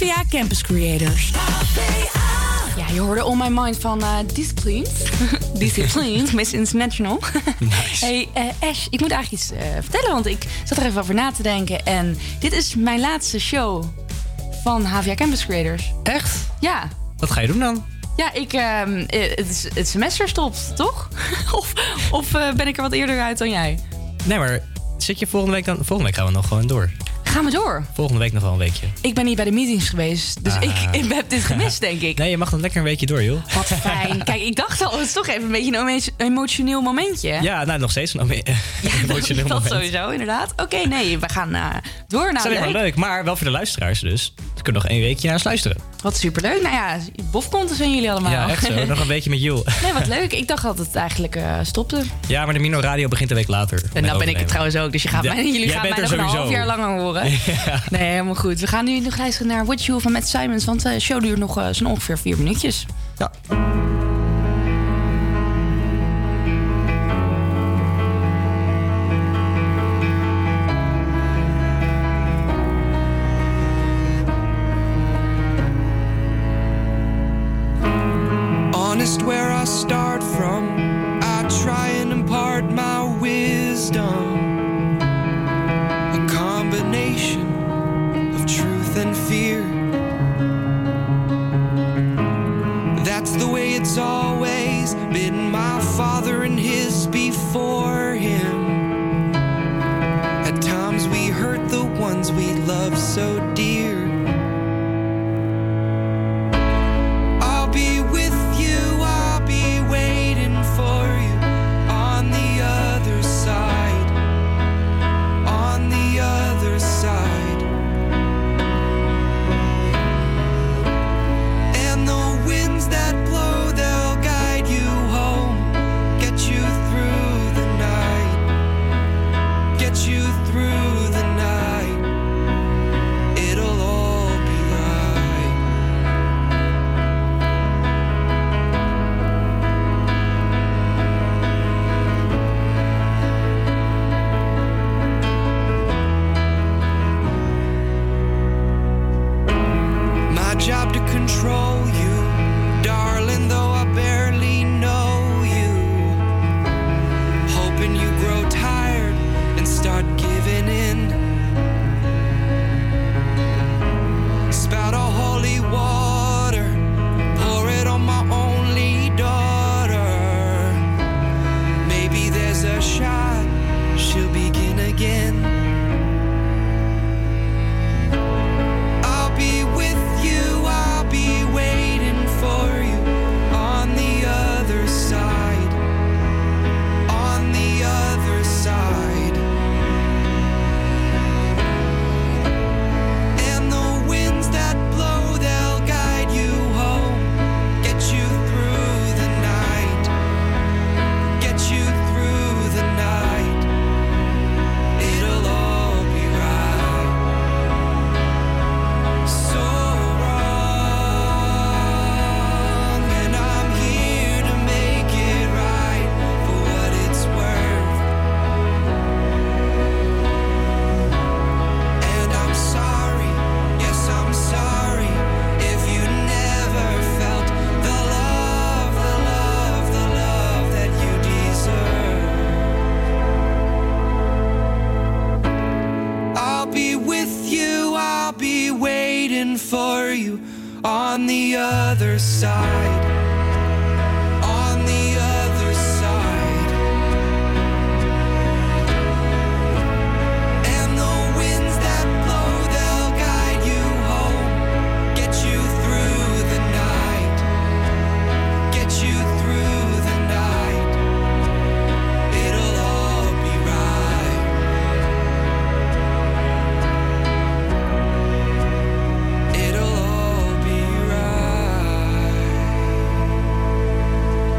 [0.00, 1.30] HVA Campus Creators.
[2.76, 4.90] Ja, je hoorde On My Mind van eh Disciplines.
[5.58, 7.20] Disciplines, Miss International.
[8.00, 11.14] Hey eh, Ash, ik moet eigenlijk iets eh, vertellen, want ik zat er even over
[11.14, 11.84] na te denken.
[11.84, 13.84] En dit is mijn laatste show
[14.62, 15.92] van HVA Campus Creators.
[16.02, 16.36] Echt?
[16.60, 16.88] Ja.
[17.16, 17.84] Wat ga je doen dan?
[18.16, 21.08] Ja, ik, ehm, eh, het, het semester stopt, toch?
[21.58, 21.72] of
[22.10, 23.78] of ben ik er wat eerder uit dan jij?
[24.24, 24.60] Nee, maar
[24.98, 25.76] zit je volgende week dan...
[25.76, 26.90] Volgende week gaan we nog gewoon door.
[27.30, 27.84] Gaan we door?
[27.92, 28.86] Volgende week nog wel een weekje.
[29.00, 30.62] Ik ben niet bij de meetings geweest, dus Ah.
[30.62, 32.18] ik, ik heb dit gemist, denk ik.
[32.18, 33.40] Nee, je mag dan lekker een weekje door, joh.
[33.54, 34.24] Wat fijn.
[34.24, 37.38] Kijk, ik dacht al, het is toch even een beetje een emo- emotioneel momentje.
[37.42, 38.42] Ja, nou, nog steeds een emo-
[39.08, 39.72] emotioneel dat moment.
[39.72, 40.52] sowieso, inderdaad.
[40.56, 41.66] Oké, nee, we gaan eh,
[42.08, 44.32] door Dat naar is alleen maar leuk, maar wel voor de luisteraars dus.
[44.56, 45.76] Ze kunnen nog één weekje naar luisteren.
[46.02, 46.62] Wat superleuk.
[46.62, 46.98] Nou ja,
[47.30, 48.32] bofkonten zijn jullie allemaal.
[48.32, 48.84] Ja, echt zo.
[48.86, 49.64] Nog een beetje met Joel.
[49.82, 50.32] Nee, wat leuk.
[50.32, 52.02] Ik dacht dat het eigenlijk eh, stopte.
[52.28, 53.82] Ja, maar de Mino Radio begint een week later.
[53.92, 54.92] En dan ben ik het trouwens ook.
[54.92, 57.22] Dus je gaat Ja, mij, jullie gaan mij nog een half jaar langer horen.
[57.90, 58.60] Nee, helemaal goed.
[58.60, 60.64] We gaan nu nog luisteren naar What You van Matt Simons.
[60.64, 62.86] Want de show duurt nog eh, zo'n ongeveer vier minuutjes.
[63.16, 63.30] Ja.